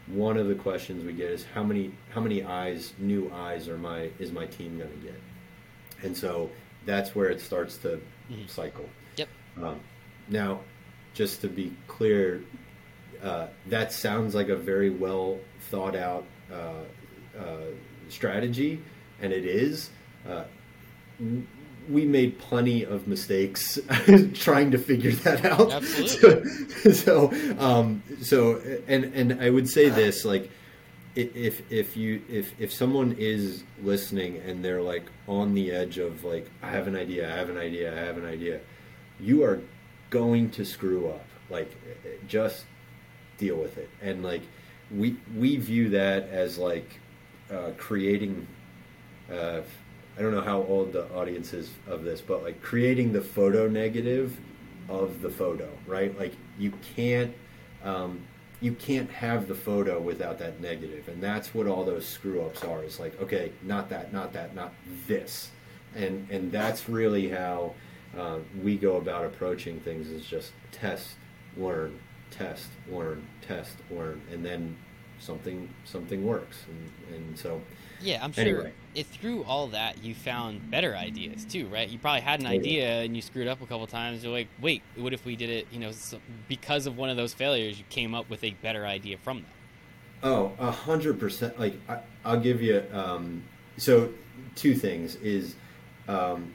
[0.06, 3.78] one of the questions we get is how many how many eyes, new eyes, are
[3.78, 5.20] my is my team going to get?
[6.02, 6.50] And so
[6.86, 8.00] that's where it starts to
[8.30, 8.48] Mhm.
[8.48, 8.88] cycle.
[9.56, 9.66] Yep.
[9.66, 9.80] Um,
[10.28, 10.60] now,
[11.14, 12.42] just to be clear,
[13.22, 15.38] uh, that sounds like a very well
[15.70, 16.84] thought out uh,
[17.38, 17.56] uh,
[18.08, 18.80] strategy,
[19.20, 19.90] and it is.
[20.28, 20.44] Uh,
[21.88, 23.78] we made plenty of mistakes
[24.34, 25.72] trying to figure that out.
[25.72, 26.92] Absolutely.
[26.92, 30.50] So, so, um, so, and and I would say this like.
[31.16, 36.22] If if you if if someone is listening and they're like on the edge of
[36.22, 38.60] like I have an idea I have an idea I have an idea,
[39.22, 39.60] you are
[40.10, 41.24] going to screw up.
[41.48, 41.70] Like
[42.28, 42.64] just
[43.38, 43.90] deal with it.
[44.00, 44.42] And like
[44.90, 47.00] we we view that as like
[47.52, 48.46] uh, creating.
[49.30, 49.62] Uh,
[50.18, 53.68] I don't know how old the audience is of this, but like creating the photo
[53.68, 54.36] negative
[54.88, 56.16] of the photo, right?
[56.18, 57.32] Like you can't
[57.84, 58.20] um,
[58.60, 62.64] you can't have the photo without that negative, and that's what all those screw ups
[62.64, 62.84] are.
[62.84, 64.74] Is like okay, not that, not that, not
[65.06, 65.50] this,
[65.94, 67.74] and and that's really how
[68.16, 70.08] uh, we go about approaching things.
[70.10, 71.16] Is just test,
[71.56, 74.76] learn, test, learn, test, learn, and then
[75.18, 77.62] something something works, and, and so
[77.98, 78.74] Yeah, I'm sure Anyway.
[78.94, 81.88] it through all that you found better ideas too, right?
[81.88, 84.24] You probably had an Oh, idea and you screwed up a couple times.
[84.24, 85.66] You're like, wait, what if we did it?
[85.70, 85.92] You know,
[86.48, 89.56] because of one of those failures, you came up with a better idea from that.
[90.22, 91.58] Oh, a hundred percent.
[91.58, 92.84] Like I, I'll give you.
[92.92, 94.12] Um, so
[94.54, 95.56] two things is
[96.08, 96.52] um,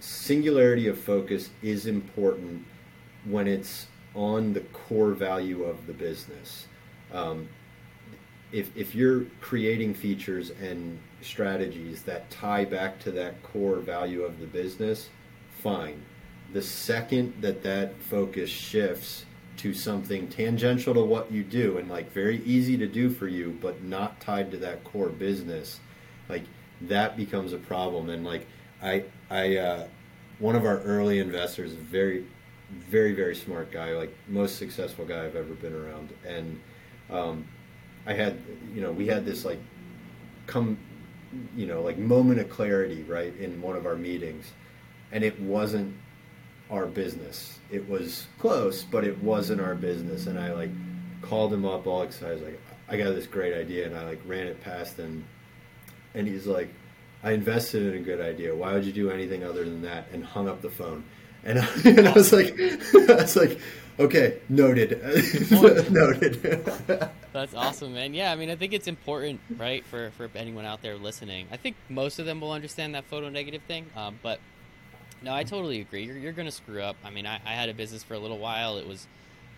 [0.00, 2.64] singularity of focus is important
[3.24, 6.66] when it's on the core value of the business.
[7.12, 7.48] Um,
[8.52, 14.38] if if you're creating features and strategies that tie back to that core value of
[14.38, 15.08] the business,
[15.62, 16.02] fine.
[16.52, 19.24] the second that that focus shifts
[19.56, 23.56] to something tangential to what you do and like very easy to do for you
[23.60, 25.80] but not tied to that core business
[26.28, 26.44] like
[26.80, 28.46] that becomes a problem and like
[28.82, 29.86] i i uh,
[30.38, 32.24] one of our early investors very
[32.70, 36.12] very very smart guy like most successful guy i've ever been around.
[36.26, 36.60] And
[37.10, 37.46] um,
[38.06, 38.38] i had
[38.74, 39.60] you know we had this like
[40.46, 40.78] come
[41.56, 44.50] you know like moment of clarity right in one of our meetings.
[45.12, 45.96] And it wasn't
[46.68, 47.60] our business.
[47.70, 50.26] It was close but it wasn't our business.
[50.26, 50.70] And i like
[51.22, 52.42] called him up all excited.
[52.42, 53.86] Like i got this great idea.
[53.86, 55.24] And i like ran it past him.
[56.14, 56.70] And he's like
[57.26, 60.24] i invested in a good idea why would you do anything other than that and
[60.24, 61.04] hung up the phone
[61.44, 62.58] and I, and I was like
[62.94, 63.58] i was like
[63.98, 65.00] okay noted
[65.90, 66.64] noted
[67.36, 68.14] That's awesome, man.
[68.14, 71.46] Yeah, I mean, I think it's important, right, for, for anyone out there listening.
[71.52, 74.40] I think most of them will understand that photo negative thing, um, but
[75.20, 76.04] no, I totally agree.
[76.04, 76.96] You're, you're going to screw up.
[77.04, 78.78] I mean, I, I had a business for a little while.
[78.78, 79.06] It was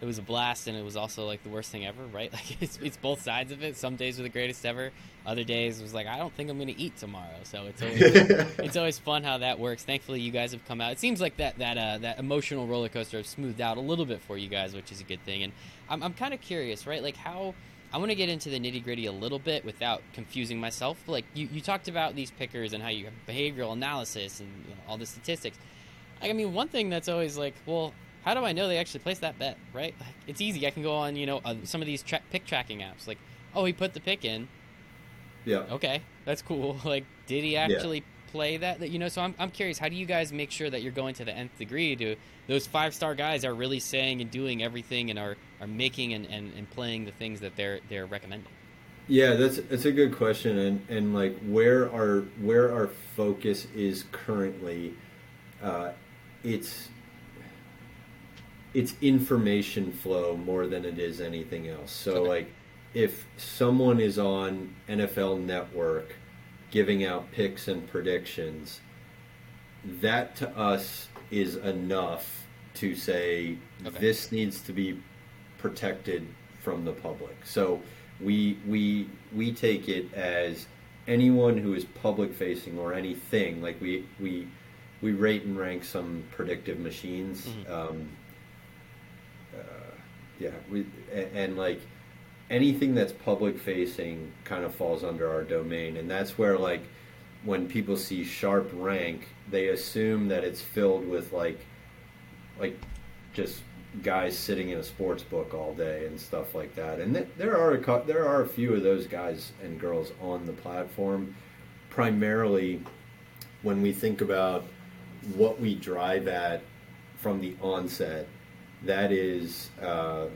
[0.01, 2.33] it was a blast, and it was also like the worst thing ever, right?
[2.39, 3.77] Like it's, it's both sides of it.
[3.77, 4.93] Some days were the greatest ever.
[5.27, 7.41] Other days it was like I don't think I'm going to eat tomorrow.
[7.43, 8.01] So it's always
[8.59, 9.85] it's always fun how that works.
[9.85, 10.93] Thankfully, you guys have come out.
[10.93, 14.07] It seems like that that uh, that emotional roller coaster has smoothed out a little
[14.07, 15.43] bit for you guys, which is a good thing.
[15.43, 15.53] And
[15.89, 17.03] I'm I'm kind of curious, right?
[17.03, 17.55] Like how.
[17.91, 20.99] I want to get into the nitty gritty a little bit without confusing myself.
[21.07, 24.75] Like you, you talked about these pickers and how you have behavioral analysis and you
[24.75, 25.57] know, all the statistics.
[26.21, 29.21] I mean, one thing that's always like, well, how do I know they actually placed
[29.23, 29.95] that bet, right?
[29.99, 30.67] Like, it's easy.
[30.67, 33.07] I can go on, you know, uh, some of these tra- pick tracking apps.
[33.07, 33.19] Like,
[33.55, 34.49] oh, he put the pick in.
[35.45, 35.65] Yeah.
[35.71, 36.77] Okay, that's cool.
[36.85, 38.31] Like, did he actually yeah.
[38.33, 38.81] play that?
[38.81, 39.09] That you know.
[39.09, 39.79] So I'm, I'm curious.
[39.79, 41.95] How do you guys make sure that you're going to the nth degree?
[41.95, 46.15] Do those five star guys are really saying and doing everything and are are making
[46.15, 48.53] and, and, and playing the things that they're they're recommending?
[49.09, 54.05] Yeah, that's that's a good question, and and like where our where our focus is
[54.13, 54.95] currently,
[55.63, 55.93] uh,
[56.45, 56.89] it's
[58.75, 61.91] it's information flow more than it is anything else.
[61.91, 62.29] So okay.
[62.29, 62.53] like
[62.95, 66.17] if someone is on NFL Network
[66.71, 68.81] giving out picks and predictions,
[69.85, 73.99] that to us is enough to say okay.
[73.99, 75.01] this needs to be
[75.59, 76.27] protected
[76.63, 77.37] from the public.
[77.45, 77.81] So
[78.21, 80.67] we we we take it as
[81.07, 84.47] anyone who is public facing or anything like we we
[85.01, 87.47] we rate and rank some predictive machines.
[87.47, 87.73] Mm-hmm.
[87.73, 88.09] Um,
[89.59, 89.95] uh,
[90.39, 91.81] yeah, we and, and like
[92.51, 96.83] anything that's public facing kind of falls under our domain, and that's where like
[97.45, 101.61] when people see SharpRank, they assume that it's filled with like
[102.59, 102.77] like
[103.33, 103.63] just
[104.03, 107.01] guys sitting in a sports book all day and stuff like that.
[107.01, 110.47] And th- there are a, there are a few of those guys and girls on
[110.47, 111.35] the platform.
[111.91, 112.83] Primarily,
[113.63, 114.65] when we think about
[115.35, 116.63] what we drive at
[117.19, 118.29] from the onset,
[118.85, 120.27] that is uh,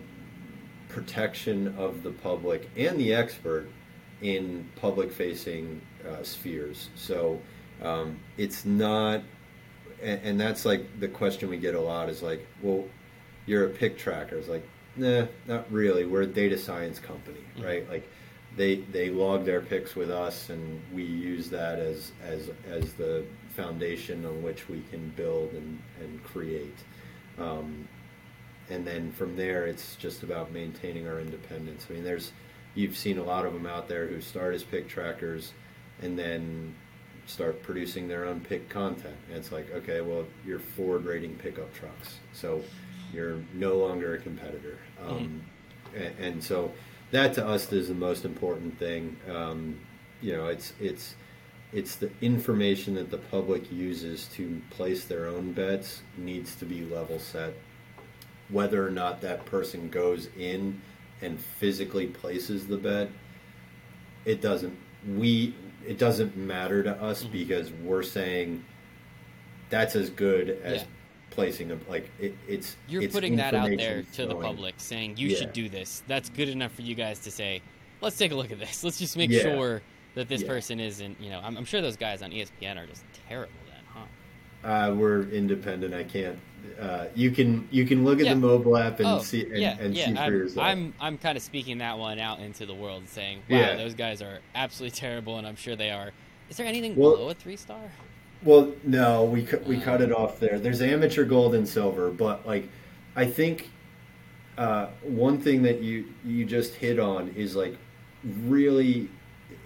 [0.89, 3.69] protection of the public and the expert
[4.21, 6.91] in public-facing uh, spheres.
[6.95, 7.41] So
[7.83, 9.23] um, it's not,
[10.03, 12.85] and, and that's like the question we get a lot is like, well
[13.47, 14.37] you're a pick tracker.
[14.37, 16.07] It's like, nah, not really.
[16.07, 17.65] We're a data science company, mm-hmm.
[17.65, 17.91] right?
[17.91, 18.09] Like
[18.57, 23.25] they they log their picks with us, and we use that as as as the
[23.57, 26.79] foundation on which we can build and and create.
[27.39, 27.89] Um,
[28.71, 31.87] and then from there, it's just about maintaining our independence.
[31.89, 32.33] I mean, there's
[32.75, 35.53] you've seen a lot of them out there who start as pick trackers,
[36.01, 36.75] and then
[37.27, 39.17] start producing their own pick content.
[39.29, 42.63] And it's like, okay, well, you're Ford rating pickup trucks, so
[43.13, 44.79] you're no longer a competitor.
[45.07, 45.43] Um,
[45.95, 46.05] mm.
[46.07, 46.73] and, and, so
[47.11, 49.17] that to us is the most important thing.
[49.31, 49.79] Um,
[50.21, 51.15] you know, it's it's
[51.73, 56.85] it's the information that the public uses to place their own bets needs to be
[56.85, 57.55] level set.
[58.53, 60.81] Whether or not that person goes in
[61.21, 63.09] and physically places the bet,
[64.25, 64.77] it doesn't
[65.17, 65.55] we
[65.87, 67.33] it doesn't matter to us mm-hmm.
[67.33, 68.65] because we're saying
[69.69, 70.87] that's as good as yeah
[71.33, 75.17] placing a like it, it's you're it's putting that out there to the public saying
[75.17, 75.39] you yeah.
[75.39, 77.61] should do this that's good enough for you guys to say
[78.01, 79.41] let's take a look at this let's just make yeah.
[79.41, 79.83] sure
[80.15, 83.03] that this person isn't you know I'm, I'm, sure those guys on espn are just
[83.29, 83.53] terrible
[84.65, 86.39] uh, we're independent i can't
[86.81, 89.77] uh, you can you can look at the mobile app and oh, see and, yeah,
[89.79, 90.07] and yeah.
[90.07, 90.67] see for I'm, yourself.
[90.67, 94.23] I'm I'm kind of speaking that one out into the world, saying, "Wow, those guys
[94.23, 96.13] are absolutely terrible," and I'm sure they are.
[96.51, 97.81] Is there anything well, below a three star?
[98.43, 100.59] Well, no, we cu- we cut it off there.
[100.59, 102.69] There's amateur gold and silver, but like
[103.15, 103.71] I think
[104.59, 107.77] uh, one thing that you you just hit on is like
[108.45, 109.09] really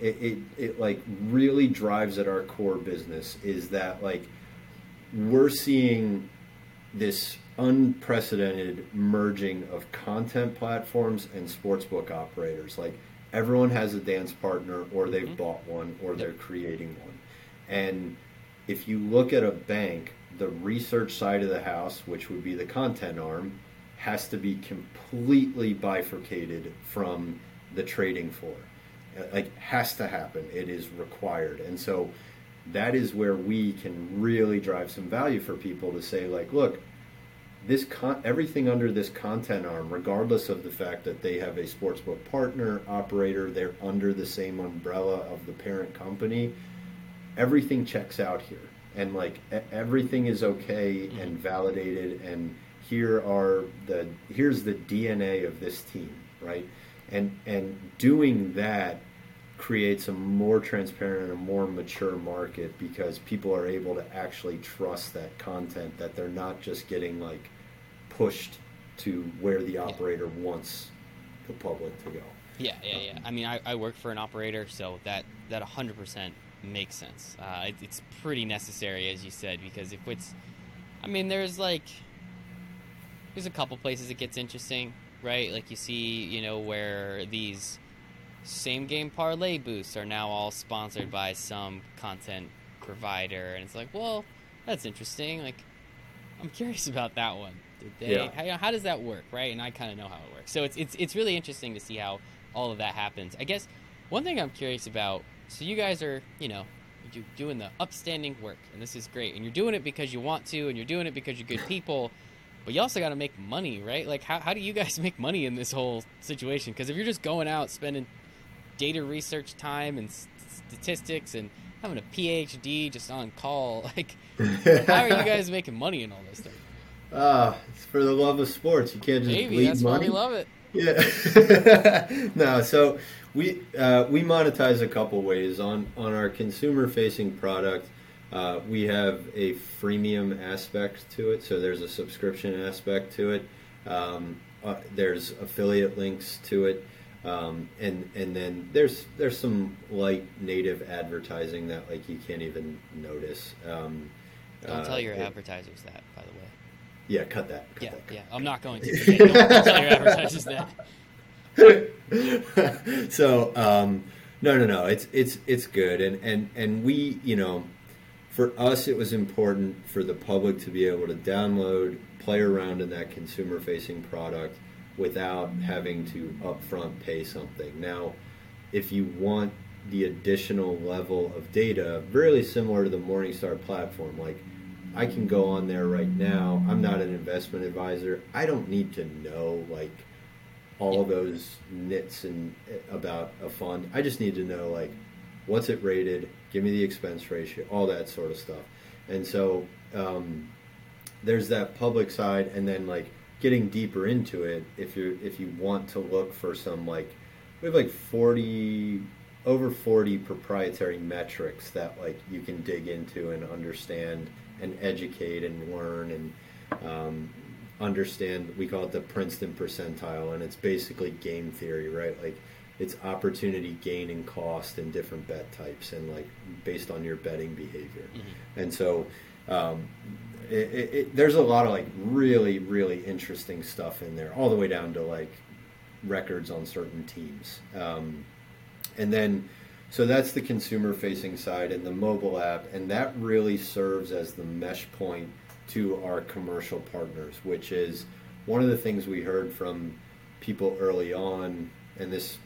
[0.01, 4.23] it, it, it like really drives at our core business is that like
[5.17, 6.29] we're seeing
[6.93, 12.77] this unprecedented merging of content platforms and sportsbook operators.
[12.77, 12.99] Like
[13.33, 15.35] everyone has a dance partner, or they've mm-hmm.
[15.35, 17.19] bought one, or they're creating one.
[17.69, 18.17] And
[18.69, 22.55] if you look at a bank, the research side of the house, which would be
[22.55, 23.59] the content arm,
[23.97, 27.41] has to be completely bifurcated from
[27.75, 28.57] the trading floor.
[29.33, 30.47] Like has to happen.
[30.53, 31.61] It is required.
[31.61, 32.11] And so
[32.73, 36.81] that is where we can really drive some value for people to say like, look,
[37.67, 41.65] this con- everything under this content arm, regardless of the fact that they have a
[41.65, 46.55] sportsbook partner operator, they're under the same umbrella of the parent company.
[47.37, 49.41] Everything checks out here, and like
[49.73, 51.19] everything is okay mm-hmm.
[51.19, 52.21] and validated.
[52.23, 52.55] And
[52.89, 56.67] here are the here's the DNA of this team, right?
[57.11, 59.01] And and doing that
[59.59, 64.59] creates a more transparent and a more mature market because people are able to actually
[64.59, 67.49] trust that content that they're not just getting like
[68.11, 68.59] pushed
[68.99, 70.45] to where the operator yeah.
[70.45, 70.91] wants
[71.47, 72.23] the public to go.
[72.59, 73.19] Yeah, yeah, yeah.
[73.25, 76.31] I mean, I, I work for an operator, so that that 100%
[76.63, 77.37] makes sense.
[77.39, 80.35] Uh, it, it's pretty necessary, as you said, because if it's,
[81.03, 81.83] I mean, there's like,
[83.35, 85.53] there's a couple places it gets interesting, right?
[85.53, 87.79] Like you see, you know, where these
[88.47, 92.49] same game parlay boosts are now all sponsored by some content
[92.81, 94.25] provider, and it's like, well,
[94.65, 95.43] that's interesting.
[95.43, 95.57] Like,
[96.41, 97.55] I'm curious about that one.
[97.81, 98.15] Did they?
[98.15, 98.53] Yeah.
[98.53, 99.53] How, how does that work, right?
[99.53, 100.53] And I kind of know how it works.
[100.53, 102.21] So it's it's it's really interesting to see how
[102.55, 103.37] all of that happens.
[103.39, 103.69] I guess
[104.09, 105.23] one thing I'm curious about.
[105.49, 106.65] So you guys are, you know,
[107.13, 110.21] you're doing the upstanding work, and this is great, and you're doing it because you
[110.21, 112.11] want to, and you're doing it because you're good people.
[112.65, 114.09] But you also got to make money, right?
[114.09, 116.73] Like, how, how do you guys make money in this whole situation?
[116.73, 118.07] Because if you're just going out spending
[118.77, 120.11] data research time and
[120.69, 121.51] statistics and
[121.83, 124.17] having a PhD just on call, like,
[124.87, 126.53] how are you guys making money in all this stuff?
[127.13, 128.95] Ah, it's for the love of sports.
[128.95, 130.09] You can't just Maybe, bleed that's money.
[130.11, 130.49] why we love it.
[130.73, 132.29] Yeah.
[132.35, 132.99] no, so
[133.35, 137.89] we uh, we monetize a couple ways on on our consumer facing product.
[138.33, 143.49] Uh, we have a freemium aspect to it, so there's a subscription aspect to it.
[143.87, 146.85] Um, uh, there's affiliate links to it,
[147.27, 152.79] um, and and then there's there's some light native advertising that like you can't even
[152.95, 153.55] notice.
[153.69, 154.09] Um,
[154.65, 156.47] Don't tell your it, advertisers that, by the way.
[157.09, 157.67] Yeah, cut that.
[157.75, 158.23] Cut yeah, that, yeah.
[158.31, 159.17] I'm not going to.
[159.19, 160.69] Don't tell your advertisers that.
[163.13, 164.05] so um,
[164.41, 164.87] no, no, no.
[164.87, 167.65] It's it's it's good, and and and we, you know,
[168.31, 172.81] for us, it was important for the public to be able to download, play around
[172.81, 174.57] in that consumer-facing product
[174.97, 177.81] without having to upfront pay something.
[177.81, 178.15] Now,
[178.73, 179.53] if you want
[179.91, 184.43] the additional level of data, really similar to the Morningstar platform, like
[184.95, 186.65] I can go on there right now.
[186.69, 188.23] I'm not an investment advisor.
[188.33, 189.93] I don't need to know like
[190.79, 193.91] all of those nits and eh, about a fund.
[193.95, 194.91] I just need to know like
[195.47, 198.63] what's it rated, give me the expense ratio, all that sort of stuff.
[199.09, 200.49] And so um,
[201.23, 203.07] there's that public side, and then like
[203.41, 204.65] getting deeper into it.
[204.77, 207.15] If you if you want to look for some like
[207.61, 209.03] we have like 40
[209.45, 214.29] over 40 proprietary metrics that like you can dig into and understand
[214.61, 216.33] and educate and learn and
[216.89, 217.31] um,
[217.81, 218.55] understand.
[218.57, 222.21] We call it the Princeton percentile, and it's basically game theory, right?
[222.23, 222.37] Like
[222.79, 226.27] it's opportunity gain and cost in different bet types, and like
[226.65, 228.09] based on your betting behavior.
[228.15, 228.61] Mm-hmm.
[228.61, 229.07] And so
[229.49, 229.89] um,
[230.51, 234.57] it, it, there's a lot of like really really interesting stuff in there, all the
[234.57, 235.33] way down to like
[236.05, 238.25] records on certain teams, um,
[238.99, 239.49] and then
[239.91, 244.33] so that's the consumer facing side and the mobile app, and that really serves as
[244.33, 245.29] the mesh point
[245.69, 248.07] to our commercial partners, which is
[248.47, 249.97] one of the things we heard from
[250.41, 252.39] people early on, and this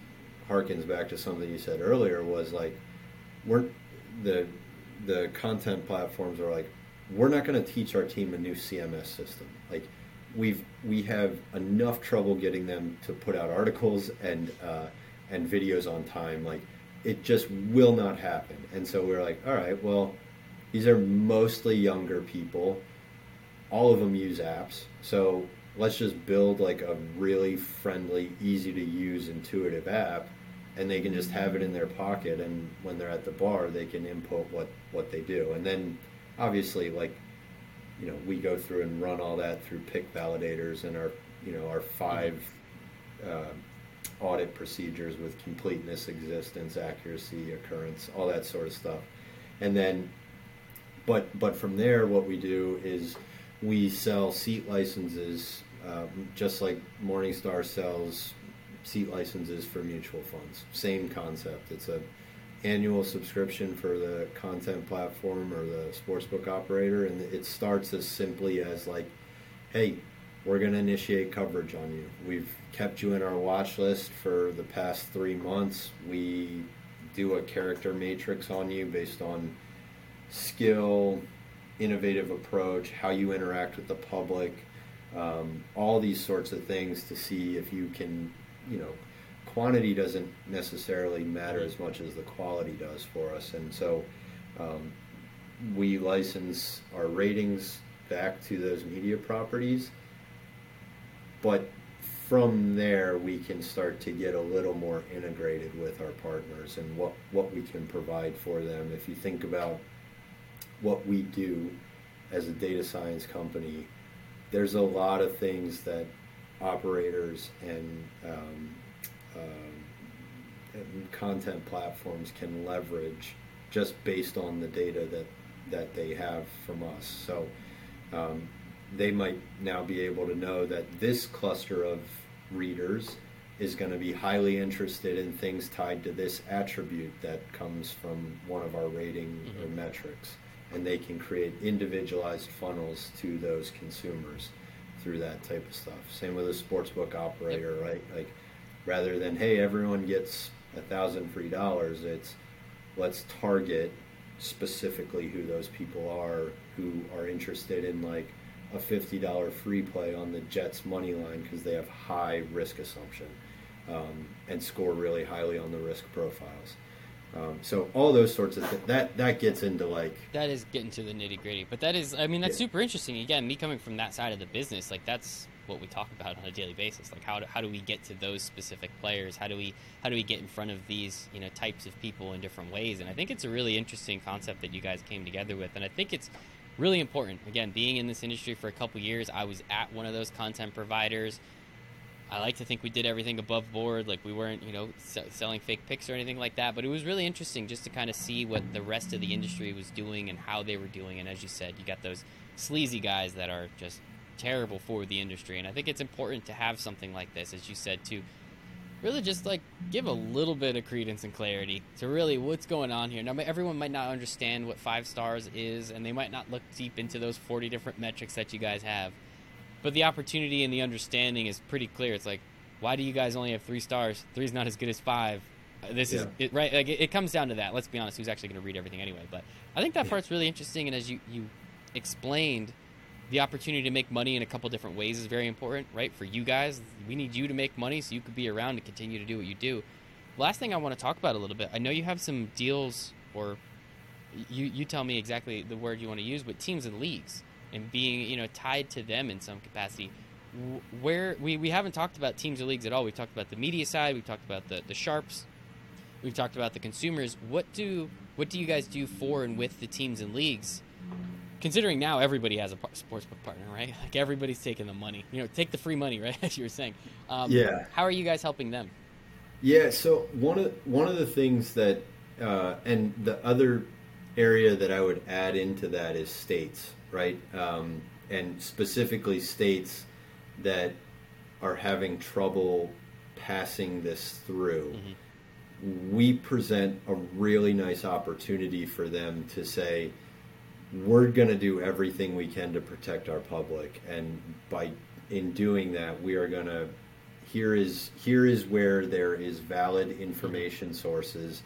[0.49, 2.79] harkens back to something you said earlier, was like,
[3.47, 3.65] we're
[4.23, 4.47] the
[5.07, 6.71] the content platforms are like,
[7.15, 9.49] we're not going to teach our team a new CMS system.
[9.71, 9.87] Like,
[10.37, 14.87] we've we have enough trouble getting them to put out articles and uh,
[15.31, 16.45] and videos on time.
[16.45, 16.61] Like,
[17.05, 18.57] it just will not happen.
[18.73, 20.15] And so we are like, all right, well,
[20.73, 22.81] these are mostly younger people.
[23.71, 24.83] All of them use apps.
[25.03, 25.47] So
[25.77, 30.29] let's just build like a really friendly, easy to use, intuitive app
[30.77, 33.69] and they can just have it in their pocket and when they're at the bar
[33.69, 35.53] they can input what what they do.
[35.53, 35.99] And then
[36.41, 37.15] obviously like
[38.01, 41.13] you know, we go through and run all that through pick validators and our
[41.45, 42.43] you know, our 5
[43.27, 43.45] uh,
[44.21, 49.01] audit procedures with completeness, existence, accuracy, occurrence, all that sort of stuff.
[49.61, 50.11] And then,
[51.07, 53.17] but but from there, what we do is
[53.63, 58.33] we sell seat licenses, uh, just like Morningstar sells
[58.83, 60.65] seat licenses for mutual funds.
[60.73, 61.71] Same concept.
[61.71, 62.01] It's a
[62.63, 68.63] annual subscription for the content platform or the sportsbook operator, and it starts as simply
[68.63, 69.09] as like,
[69.73, 69.97] hey,
[70.45, 72.09] we're going to initiate coverage on you.
[72.27, 75.91] We've kept you in our watch list for the past three months.
[76.09, 76.65] We
[77.15, 79.55] do a character matrix on you based on
[80.31, 81.21] skill,
[81.79, 84.53] innovative approach, how you interact with the public,
[85.17, 88.33] um, all these sorts of things to see if you can,
[88.71, 88.93] you know,
[89.53, 93.55] quantity doesn't necessarily matter as much as the quality does for us.
[93.55, 94.05] And so
[94.59, 94.93] um,
[95.75, 97.79] we license our ratings
[98.09, 99.91] back to those media properties.
[101.43, 101.69] But
[102.29, 106.97] from there, we can start to get a little more integrated with our partners and
[106.97, 108.93] what, what we can provide for them.
[108.95, 109.81] If you think about
[110.81, 111.71] what we do
[112.31, 113.87] as a data science company,
[114.53, 116.07] there's a lot of things that
[116.61, 118.75] operators and um,
[119.37, 123.35] um, content platforms can leverage
[123.71, 125.27] just based on the data that
[125.71, 127.07] that they have from us.
[127.07, 127.47] So
[128.13, 128.49] um,
[128.97, 132.01] they might now be able to know that this cluster of
[132.51, 133.17] readers
[133.61, 138.41] is going to be highly interested in things tied to this attribute that comes from
[138.49, 139.63] one of our rating mm-hmm.
[139.63, 140.37] or metrics
[140.73, 144.49] and they can create individualized funnels to those consumers
[145.03, 147.85] through that type of stuff same with a sportsbook operator yep.
[147.85, 148.29] right like
[148.87, 152.35] rather than hey everyone gets a thousand free dollars it's
[152.97, 153.93] let's target
[154.39, 158.27] specifically who those people are who are interested in like
[158.73, 163.27] a $50 free play on the jets money line because they have high risk assumption
[163.89, 166.77] um, and score really highly on the risk profiles
[167.37, 170.91] um, so all those sorts of things that that gets into like that is getting
[170.91, 172.67] to the nitty gritty but that is i mean that's yeah.
[172.67, 175.87] super interesting again me coming from that side of the business like that's what we
[175.87, 177.13] talk about on a daily basis.
[177.13, 179.37] Like how do, how do we get to those specific players?
[179.37, 181.99] How do we how do we get in front of these you know types of
[182.03, 183.01] people in different ways?
[183.01, 185.85] And I think it's a really interesting concept that you guys came together with, and
[185.85, 186.31] I think it's
[186.79, 187.41] really important.
[187.47, 190.31] Again, being in this industry for a couple years, I was at one of those
[190.31, 191.41] content providers.
[192.31, 194.91] I like to think we did everything above board, like we weren't, you know,
[195.31, 196.77] selling fake picks or anything like that.
[196.77, 199.35] But it was really interesting just to kind of see what the rest of the
[199.35, 201.19] industry was doing and how they were doing.
[201.19, 204.01] And as you said, you got those sleazy guys that are just
[204.41, 205.59] terrible for the industry.
[205.59, 208.23] And I think it's important to have something like this, as you said, to
[209.03, 209.61] really just like
[209.91, 213.23] give a little bit of credence and clarity to really what's going on here.
[213.23, 216.99] Now, everyone might not understand what five stars is, and they might not look deep
[216.99, 219.13] into those 40 different metrics that you guys have.
[219.83, 222.15] But the opportunity and the understanding is pretty clear.
[222.15, 222.41] It's like,
[222.81, 224.25] why do you guys only have three stars?
[224.35, 225.43] Three's not as good as five.
[225.83, 226.21] Uh, this yeah.
[226.21, 226.73] is it, right.
[226.73, 227.75] Like it, it, comes down to that.
[227.75, 228.19] Let's be honest.
[228.19, 229.27] Who's actually going to read everything anyway?
[229.31, 230.87] But I think that part's really interesting.
[230.87, 231.49] And as you you
[231.95, 232.73] explained
[233.31, 236.13] the opportunity to make money in a couple different ways is very important, right?
[236.13, 238.85] For you guys, we need you to make money so you could be around and
[238.85, 239.83] continue to do what you do.
[240.37, 241.71] Last thing I want to talk about a little bit.
[241.73, 243.57] I know you have some deals, or
[244.49, 247.43] you you tell me exactly the word you want to use, but teams and leagues
[247.73, 250.11] and being you know tied to them in some capacity.
[251.01, 253.05] Where we, we haven't talked about teams or leagues at all.
[253.05, 254.17] We've talked about the media side.
[254.17, 255.47] We've talked about the, the sharps.
[256.25, 257.37] We've talked about the consumers.
[257.49, 260.83] What do what do you guys do for and with the teams and leagues
[261.61, 263.95] considering now everybody has a sportsbook partner, right?
[264.03, 265.25] Like everybody's taking the money.
[265.33, 266.37] You know, take the free money, right?
[266.43, 266.95] As you were saying.
[267.29, 267.87] Um, yeah.
[267.93, 268.91] How are you guys helping them?
[269.63, 269.91] Yeah.
[269.91, 272.03] So one of one of the things that,
[272.41, 273.85] uh, and the other
[274.37, 277.39] area that I would add into that is states, right?
[277.55, 278.01] Um,
[278.31, 280.05] and specifically states
[280.63, 280.93] that
[281.63, 282.91] are having trouble
[283.37, 284.95] passing this through.
[284.95, 286.15] Mm-hmm.
[286.15, 290.13] We present a really nice opportunity for them to say,
[290.93, 294.91] we're going to do everything we can to protect our public and by
[295.31, 296.89] in doing that we are going to
[297.53, 301.63] here is here is where there is valid information sources.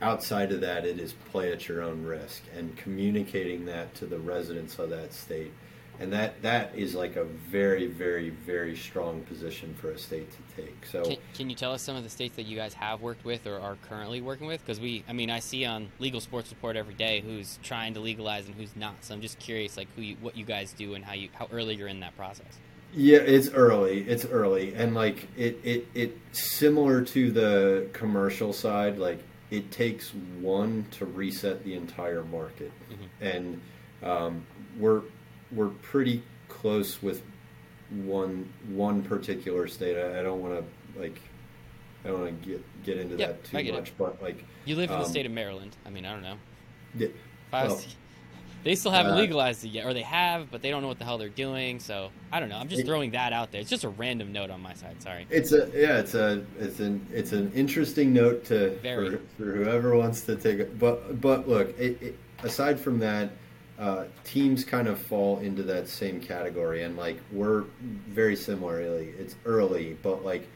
[0.00, 4.18] Outside of that it is play at your own risk and communicating that to the
[4.18, 5.52] residents of that state
[6.00, 10.62] and that that is like a very very very strong position for a state to
[10.62, 10.86] take.
[10.86, 13.24] So can, can, you tell us some of the states that you guys have worked
[13.24, 14.60] with or are currently working with?
[14.60, 18.00] Because we i mean i see on legal sports report every day who's trying to
[18.00, 19.04] legalize and who's not.
[19.04, 21.48] So i'm just curious like who you, what you guys do and how you how
[21.52, 22.58] early you're in that process.
[22.92, 24.08] Yeah it's early.
[24.08, 24.74] It's early.
[24.74, 31.06] And like it it it similar to the commercial side like it takes one to
[31.06, 32.70] reset the entire market.
[32.90, 33.24] Mm-hmm.
[33.24, 33.60] and
[34.02, 34.46] um,
[34.78, 35.02] we're
[35.52, 37.22] we're pretty close with
[37.90, 39.96] one one particular state.
[39.96, 41.20] I, I don't want to like
[42.04, 43.94] I don't want to get get into yep, that too much, it.
[43.98, 45.76] but like you live in the um, state of Maryland.
[45.86, 46.36] I mean, I don't know.
[46.96, 47.08] Yeah.
[47.52, 47.82] Was, well,
[48.64, 50.98] they still haven't Uh, legalized it yet, or they have, but they don't know what
[50.98, 51.80] the hell they're doing.
[51.80, 52.58] So I don't know.
[52.58, 53.60] I'm just It- throwing that out there.
[53.60, 55.02] It's just a random note on my side.
[55.02, 55.26] Sorry.
[55.30, 59.96] It's a yeah, it's a it's an it's an interesting note to for, for whoever
[59.96, 60.78] wants to take it.
[60.78, 63.30] But but look, it, it, aside from that,
[63.78, 67.64] uh, teams kind of fall into that same category, and like we're
[68.08, 69.14] very similarly.
[69.18, 70.46] It's early, but like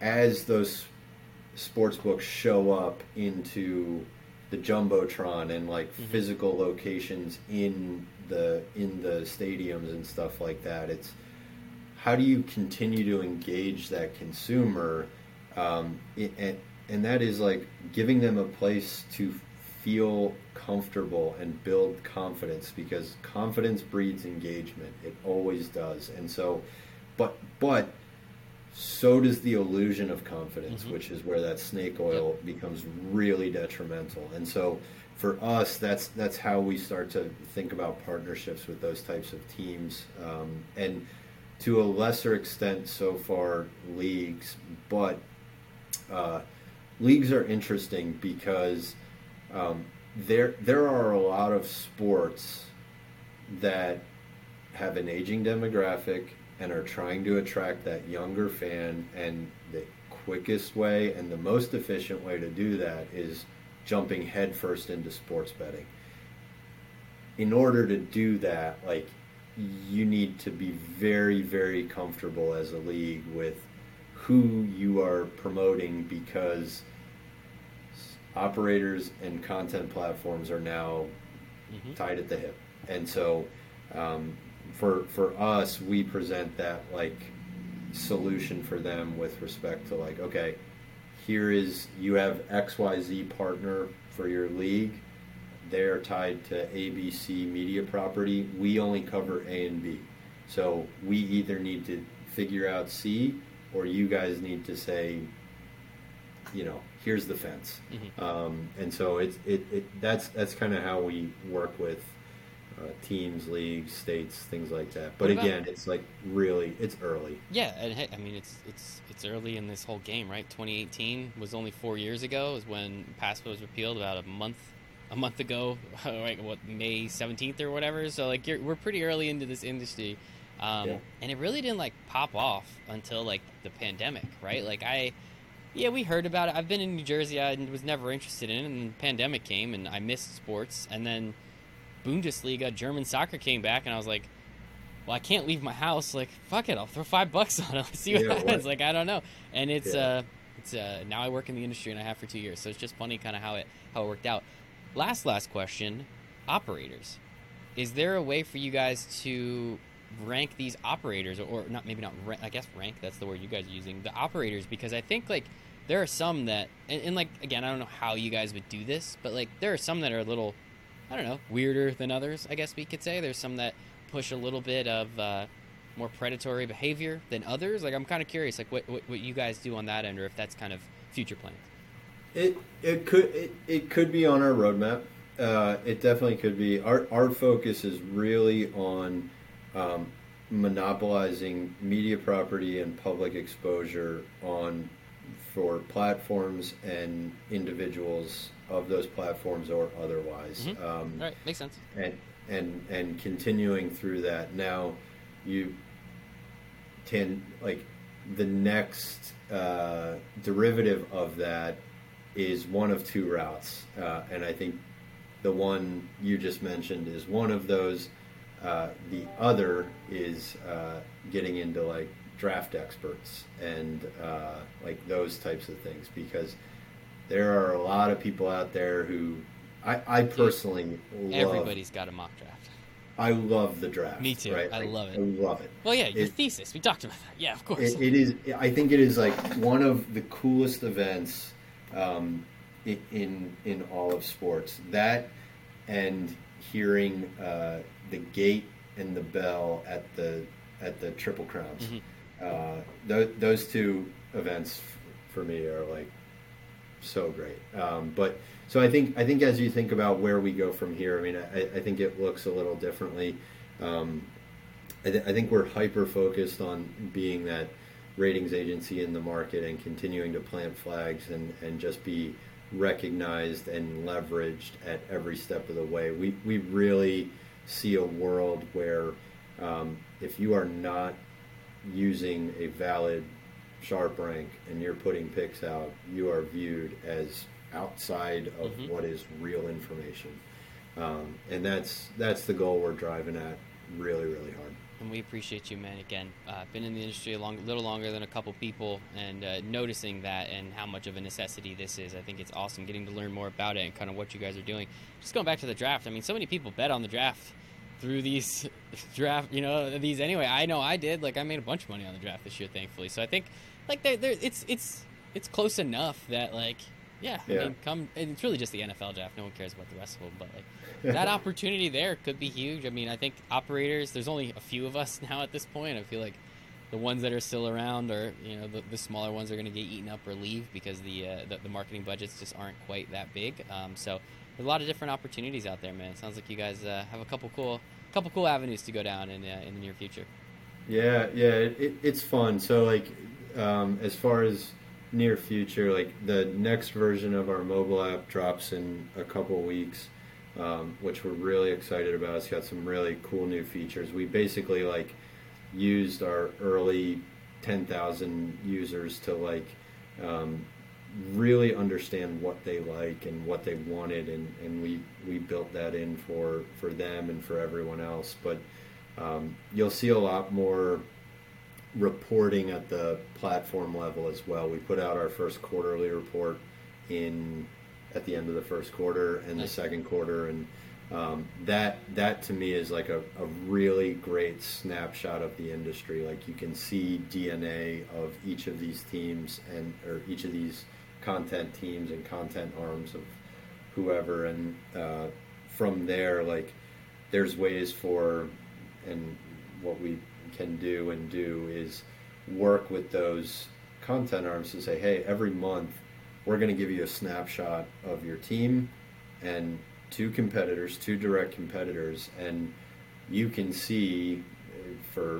[0.00, 0.84] as those
[1.54, 4.04] sports books show up into
[4.50, 6.06] the jumbotron and like Mhm.
[6.08, 11.12] physical locations in the in the stadiums and stuff like that, it's
[11.96, 15.06] how do you continue to engage that consumer
[15.56, 19.32] um, i- and, and that is like giving them a place to
[19.84, 24.92] feel comfortable and build confidence because confidence breeds engagement.
[25.04, 26.08] It always does.
[26.16, 26.62] And so
[27.18, 27.88] but but
[28.72, 30.92] so does the illusion of confidence Mhm.
[30.92, 32.82] which is where that snake oil becomes
[33.12, 34.28] really detrimental.
[34.34, 34.78] And so
[35.16, 39.46] for us that's that's how we start to think about partnerships with those types of
[39.54, 40.06] teams.
[40.24, 41.06] Um, and
[41.60, 44.56] to a lesser extent so far leagues.
[44.88, 45.18] But
[46.10, 46.40] uh,
[47.00, 48.94] leagues are interesting because
[49.54, 49.84] um,
[50.16, 52.66] there there are a lot of sports
[53.60, 54.00] that
[54.74, 56.28] have an aging demographic
[56.60, 61.74] and are trying to attract that younger fan and the quickest way and the most
[61.74, 63.44] efficient way to do that is
[63.84, 65.86] jumping headfirst into sports betting.
[67.38, 69.08] In order to do that like
[69.88, 73.60] you need to be very very comfortable as a league with
[74.14, 76.82] who you are promoting because
[78.36, 81.06] operators and content platforms are now
[81.72, 81.94] Mhm.
[81.94, 82.56] tied at the hip.
[82.88, 83.46] And so
[83.94, 84.36] um,
[84.72, 87.16] for for us we present that like
[87.92, 90.56] solution for them with respect to like okay
[91.26, 94.92] here is you have xyz partner for your league.
[95.70, 98.48] They're tied to abc media property.
[98.58, 100.00] We only cover a and b.
[100.48, 103.34] So we either need to figure out c
[103.72, 105.20] or you guys need to say
[106.54, 108.22] you know here's the fence Mhm.
[108.22, 112.02] um, and so it's it, it that's that's kind of how we work with
[112.76, 115.16] uh, teams, leagues, states, things like that.
[115.16, 117.38] But about- again, it's like really it's early.
[117.52, 120.44] Yeah, and hey, I mean it's it's it's early in this whole game, right?
[120.50, 124.56] 2018 was only four years ago, is when PASPA was repealed about a month
[125.12, 128.10] a month ago, like what May 17th or whatever.
[128.10, 130.16] So like you're, we're pretty early into this industry,
[130.58, 130.98] um, Yeah.
[131.22, 134.64] and it really didn't like pop off until like the pandemic, right?
[134.64, 135.12] Like I.
[135.74, 136.54] Yeah, we heard about it.
[136.54, 137.40] I've been in New Jersey.
[137.40, 140.86] I was never interested in it, and the pandemic came, and I missed sports.
[140.90, 141.34] And then
[142.04, 144.28] Bundesliga, German soccer came back, and I was like,
[145.06, 146.14] well, I can't leave my house.
[146.14, 147.86] Like, fuck it, I'll throw five bucks on it.
[147.96, 148.64] See what Yeah, happens.
[148.64, 149.22] Like, I don't know.
[149.52, 150.00] And it's Yeah.
[150.00, 150.22] uh,
[150.58, 152.70] it's uh, now I work in the industry and I have for two years, so
[152.70, 154.44] it's just funny kind of how it how it worked out.
[154.94, 156.06] Last last question,
[156.48, 157.18] operators.
[157.76, 159.78] Is there a way for you guys to
[160.24, 161.84] rank these operators, or not?
[161.84, 162.12] Maybe not.
[162.24, 162.94] Rank, I guess rank.
[163.02, 164.00] That's the word you guys are using.
[164.02, 165.44] The operators, because I think like
[165.86, 168.68] there are some that, and, and like again, I don't know how you guys would
[168.68, 170.54] do this, but like there are some that are a little
[171.10, 173.20] I don't know, weirder than others, I guess we could say.
[173.20, 173.74] There's some that
[174.10, 175.46] push a little bit of uh,
[175.96, 177.82] more predatory behavior than others.
[177.82, 180.18] Like, I'm kind of curious, like, what, what, what you guys do on that end,
[180.18, 180.80] or if that's kind of
[181.12, 181.56] future plans.
[182.34, 185.02] It it could it, it could be on our roadmap.
[185.38, 186.80] Uh, it definitely could be.
[186.80, 189.30] Our our focus is really on
[189.76, 190.08] um,
[190.50, 194.90] monopolizing media property and public exposure on
[195.54, 200.66] for platforms and individuals of those platforms or otherwise.
[200.66, 200.82] Mhm.
[200.82, 201.78] Um, All right, makes sense.
[201.96, 204.94] and and and continuing through that now
[205.46, 205.74] you
[207.06, 207.84] can like
[208.36, 211.76] the next uh, derivative of that
[212.34, 214.74] is one of two routes uh, and i think
[215.42, 218.08] the one you just mentioned is one of those
[218.62, 221.00] uh, the other is uh,
[221.30, 222.08] getting into like
[222.38, 226.56] draft experts and uh, like those types of things because
[227.28, 229.36] there are a lot of people out there who
[229.84, 232.50] I, I personally love Everybody's got a mock draft.
[233.16, 234.20] I love the draft.
[234.20, 234.52] Me too.
[234.54, 234.72] Right?
[234.72, 235.18] I Like, love it.
[235.18, 235.70] I love it.
[235.84, 236.74] Well, yeah, your It- thesis.
[236.74, 237.38] We talked about that.
[237.40, 237.80] Yeah, of course.
[237.80, 238.34] It, it is.
[238.56, 241.52] I think it is like one of the coolest events
[241.94, 242.44] um,
[242.86, 244.80] in, in all of sports.
[244.90, 245.28] That
[245.86, 246.34] and
[246.72, 247.80] hearing uh,
[248.10, 248.64] the gate
[248.96, 250.44] and the bell at the
[250.80, 251.84] at the Triple Crowns.
[251.84, 252.00] Mhm.
[252.40, 252.76] Uh,
[253.08, 254.98] th- those two events f-
[255.32, 256.10] for me are like
[257.00, 257.58] so great.
[257.74, 260.94] Um, but so I think I think as you think about where we go from
[260.94, 263.36] here, I mean, I, I think it looks a little differently.
[263.80, 264.22] Um,
[265.04, 267.68] I, th- I think we're hyper focused on being that
[268.16, 272.34] ratings agency in the market and continuing to plant flags and, and just be
[272.72, 276.10] recognized and leveraged at every step of the way.
[276.10, 277.30] We we really
[277.66, 279.10] see a world where
[279.60, 281.14] um, if you are not
[281.92, 283.24] using a valid
[283.82, 288.92] SharpRank and you're putting picks out, you are viewed as outside of mm-hmm.
[288.92, 290.38] what is real information.
[290.96, 293.58] Um, and that's that's the goal we're driving at
[293.98, 294.74] really really hard
[295.04, 295.98] and we appreciate you, man.
[295.98, 299.44] Again, uh, been in the industry a long, little longer than a couple people, and
[299.44, 302.14] uh, noticing that and how much of a necessity this is.
[302.14, 304.40] I think it's awesome getting to learn more about it and kind of what you
[304.40, 304.88] guys are doing.
[305.20, 306.06] Just going back to the draft.
[306.06, 307.52] I mean, so many people bet on the draft
[308.04, 308.68] through these
[309.14, 310.46] draft, you know, these anyway.
[310.46, 311.22] I know I did.
[311.22, 313.08] Like, I made a bunch of money on the draft this year, thankfully.
[313.08, 313.46] So I think,
[313.88, 316.76] like, they're, they're, it's it's it's close enough that like
[317.20, 317.60] yeah, yeah.
[317.60, 318.08] I mean, come.
[318.14, 319.36] it's really just the NFL draft.
[319.36, 320.32] No one cares about the rest of them.
[320.38, 322.84] But like that opportunity there could be huge.
[322.86, 324.12] I mean, I think operators.
[324.12, 325.98] There's only a few of us now at this point.
[325.98, 326.34] I feel like
[326.90, 329.64] the ones that are still around are you know the, the smaller ones are going
[329.64, 332.76] to get eaten up or leave because the, uh, the, the marketing budgets just aren't
[332.86, 333.54] quite that big.
[333.70, 334.20] Um, so
[334.56, 336.12] there's a lot of different opportunities out there, man.
[336.12, 337.80] It sounds like you guys uh, have a couple cool
[338.14, 340.24] couple cool avenues to go down in uh, in the near future.
[340.88, 342.60] Yeah, yeah, it, it's fun.
[342.60, 343.06] So like
[343.56, 344.70] um, as far as
[345.12, 350.08] near future, like the next version of our mobile app drops in a couple weeks,
[350.58, 352.36] um, which we're really excited about.
[352.36, 354.12] It's got some really cool new features.
[354.12, 355.14] We basically like
[355.72, 357.20] used our early
[357.62, 359.66] 10,000 users to like
[360.22, 360.64] um,
[361.32, 365.94] really understand what they like and what they wanted, and, and we we built that
[365.94, 368.34] in for for them and for everyone else.
[368.42, 368.58] But
[369.18, 371.00] um, you'll see a lot more
[371.94, 374.68] reporting at the platform level as well.
[374.68, 376.58] We put out our first quarterly report
[377.08, 377.66] in
[378.14, 380.66] at the end of the first quarter and the second quarter, and
[381.12, 386.26] um, that that to me is like a, a really great snapshot of the industry.
[386.26, 390.84] Like you can see DNA of each of these teams and or each of these
[391.24, 393.22] content teams and content arms of
[393.94, 395.26] whoever, and uh,
[395.68, 396.72] from there, like
[397.30, 398.48] there's ways for
[399.06, 399.36] and
[399.82, 400.18] what we
[400.56, 402.02] can do and do is
[402.48, 403.66] work with those
[404.00, 405.90] content arms to say, hey, every month
[406.44, 408.88] we're going to give you a snapshot of your team
[409.42, 409.78] and
[410.10, 412.72] two competitors, two direct competitors, and
[413.30, 414.42] you can see
[414.74, 415.38] uh, for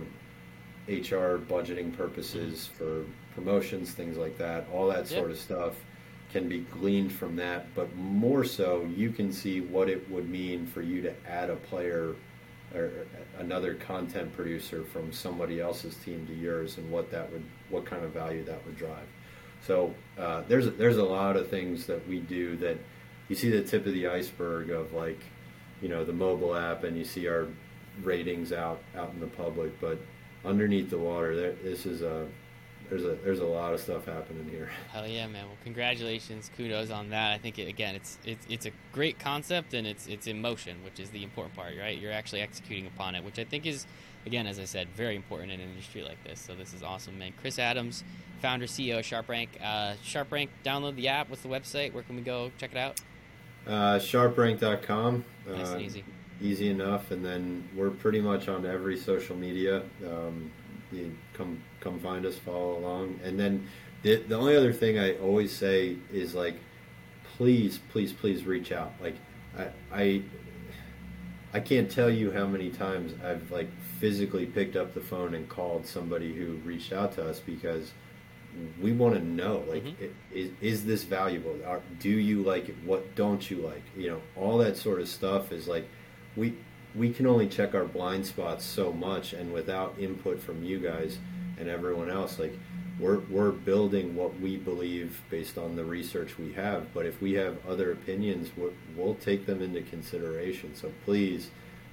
[0.88, 3.04] HR budgeting purposes, for
[3.34, 5.36] promotions, things like that, all that sort yep.
[5.36, 5.74] of stuff
[6.32, 7.74] can be gleaned from that.
[7.74, 11.56] But more so, you can see what it would mean for you to add a
[11.56, 12.14] player
[12.74, 12.90] or
[13.38, 18.04] another content producer from somebody else's team to yours and what that would what kind
[18.04, 19.06] of value that would drive
[19.66, 22.76] so uh, there's there's a lot of things that we do that
[23.28, 25.20] you see the tip of the iceberg of like
[25.80, 27.46] you know the mobile app and you see our
[28.02, 29.98] ratings out out in the public but
[30.44, 32.26] underneath the water there, this is a
[32.88, 34.70] there's a there's a lot of stuff happening here.
[34.92, 35.46] Hell yeah, man!
[35.46, 37.32] Well, congratulations, kudos on that.
[37.32, 40.84] I think it, again, it's it's it's a great concept and it's it's in motion,
[40.84, 41.98] which is the important part, right?
[41.98, 43.86] You're actually executing upon it, which I think is,
[44.26, 46.40] again, as I said, very important in an industry like this.
[46.40, 47.32] So this is awesome, man.
[47.40, 48.04] Chris Adams,
[48.40, 49.48] founder CEO of SharpRank.
[49.62, 51.30] Uh, SharpRank, download the app.
[51.30, 51.92] What's the website?
[51.92, 53.00] Where can we go check it out?
[53.66, 55.24] Uh, sharprank.com.
[55.48, 56.04] Nice uh, and easy.
[56.42, 59.82] Easy enough, and then we're pretty much on every social media.
[60.04, 60.50] Um,
[60.92, 63.20] you come come find us, follow along.
[63.22, 63.68] And then
[64.02, 66.56] the the only other thing I always say is like,
[67.36, 68.92] please, please, please reach out.
[69.00, 69.16] Like
[69.56, 70.22] I I
[71.52, 73.68] I can't tell you how many times I've like
[74.00, 77.92] physically picked up the phone and called somebody who reached out to us because
[78.80, 80.04] we want to know like mm-hmm.
[80.04, 81.56] it, is, is this valuable
[81.98, 85.52] do you like it what don't you like you know all that sort of stuff
[85.52, 85.88] is like
[86.36, 86.54] we
[86.94, 91.18] we can only check our blind spots so much and without input from you guys
[91.58, 92.52] and everyone else like
[93.00, 97.32] we're, we're building what we believe based on the research we have but if we
[97.32, 101.50] have other opinions we'll, we'll take them into consideration so please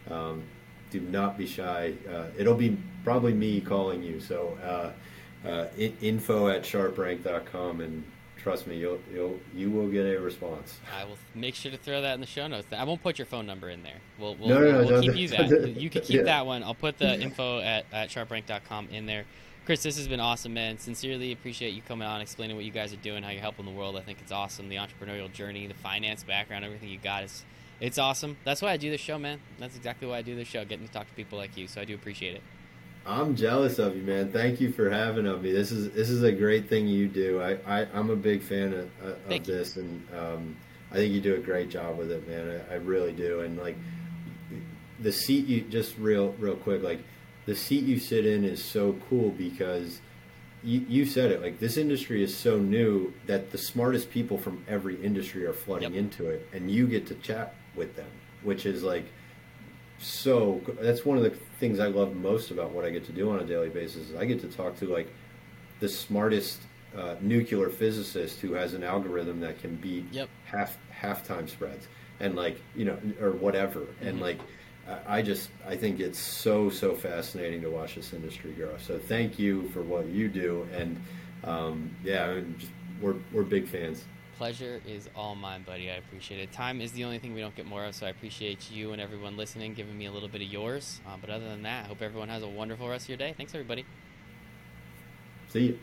[0.10, 0.44] um,
[0.90, 5.68] do not be shy uh, it'll be probably me calling you so uh, uh,
[6.02, 8.04] info at sharprank.com and
[8.42, 10.80] Trust me, you'll you'll you will get a response.
[10.98, 12.66] I will make sure to throw that in the show notes.
[12.76, 13.98] I won't put your phone number in there.
[14.18, 15.76] We'll we'll, no, no, we'll, we'll keep you that.
[15.78, 16.24] You can keep yeah.
[16.24, 16.64] that one.
[16.64, 19.26] I'll put the info at, at sharprank.com in there.
[19.66, 20.80] Chris, this has been awesome, man.
[20.80, 23.72] Sincerely appreciate you coming on, explaining what you guys are doing, how you're helping the
[23.72, 23.96] world.
[23.96, 24.70] I think it's awesome.
[24.70, 27.46] The entrepreneurial journey, the finance background, everything you got is
[27.80, 28.38] it's awesome.
[28.44, 29.40] That's why I do this show, man.
[29.60, 31.68] That's exactly why I do this show, getting to talk to people like you.
[31.68, 32.42] So I do appreciate it.
[33.06, 34.32] I'm jealous of you, man.
[34.32, 35.52] Thank you for having of me.
[35.52, 37.42] This is this is a great thing you do.
[37.42, 39.82] I, I I'm a big fan of, of this, you.
[39.82, 40.58] and um,
[40.92, 42.62] I think you do a great job with it, man.
[42.70, 43.40] I, I, really do.
[43.40, 43.76] And like
[45.00, 47.00] the seat you just real real quick, like
[47.52, 50.00] the seat you sit in is so cool because
[50.64, 54.64] you, you said it like this industry is so new that the smartest people from
[54.70, 56.00] every industry are flooding Yep.
[56.00, 58.08] into it and you get to chat with them
[58.44, 59.04] which is like
[60.00, 63.30] so that's one of the things i love most about what i get to do
[63.30, 65.12] on a daily basis is i get to talk to like
[65.82, 66.62] the smartest
[66.98, 70.30] uh, nuclear physicist who has an algorithm that can beat Yep.
[70.46, 71.86] half time spreads
[72.22, 74.22] and like you know or whatever and Mhm.
[74.22, 74.40] like
[74.88, 78.78] I- I just I think it's so so fascinating to watch this industry grow.
[78.78, 81.02] So thank you for what you do, and
[81.44, 82.72] um, yeah, I mean, just,
[83.02, 84.04] we're we're big fans.
[84.38, 85.92] Pleasure is all mine, buddy.
[85.92, 86.52] I appreciate it.
[86.52, 89.00] Time is the only thing we don't get more of, so I appreciate you and
[89.00, 91.00] everyone listening, giving me a little bit of yours.
[91.08, 93.36] Uh, but other than that, I hope everyone has a wonderful rest of your day.
[93.38, 93.86] Thanks, everybody.
[95.50, 95.80] See you.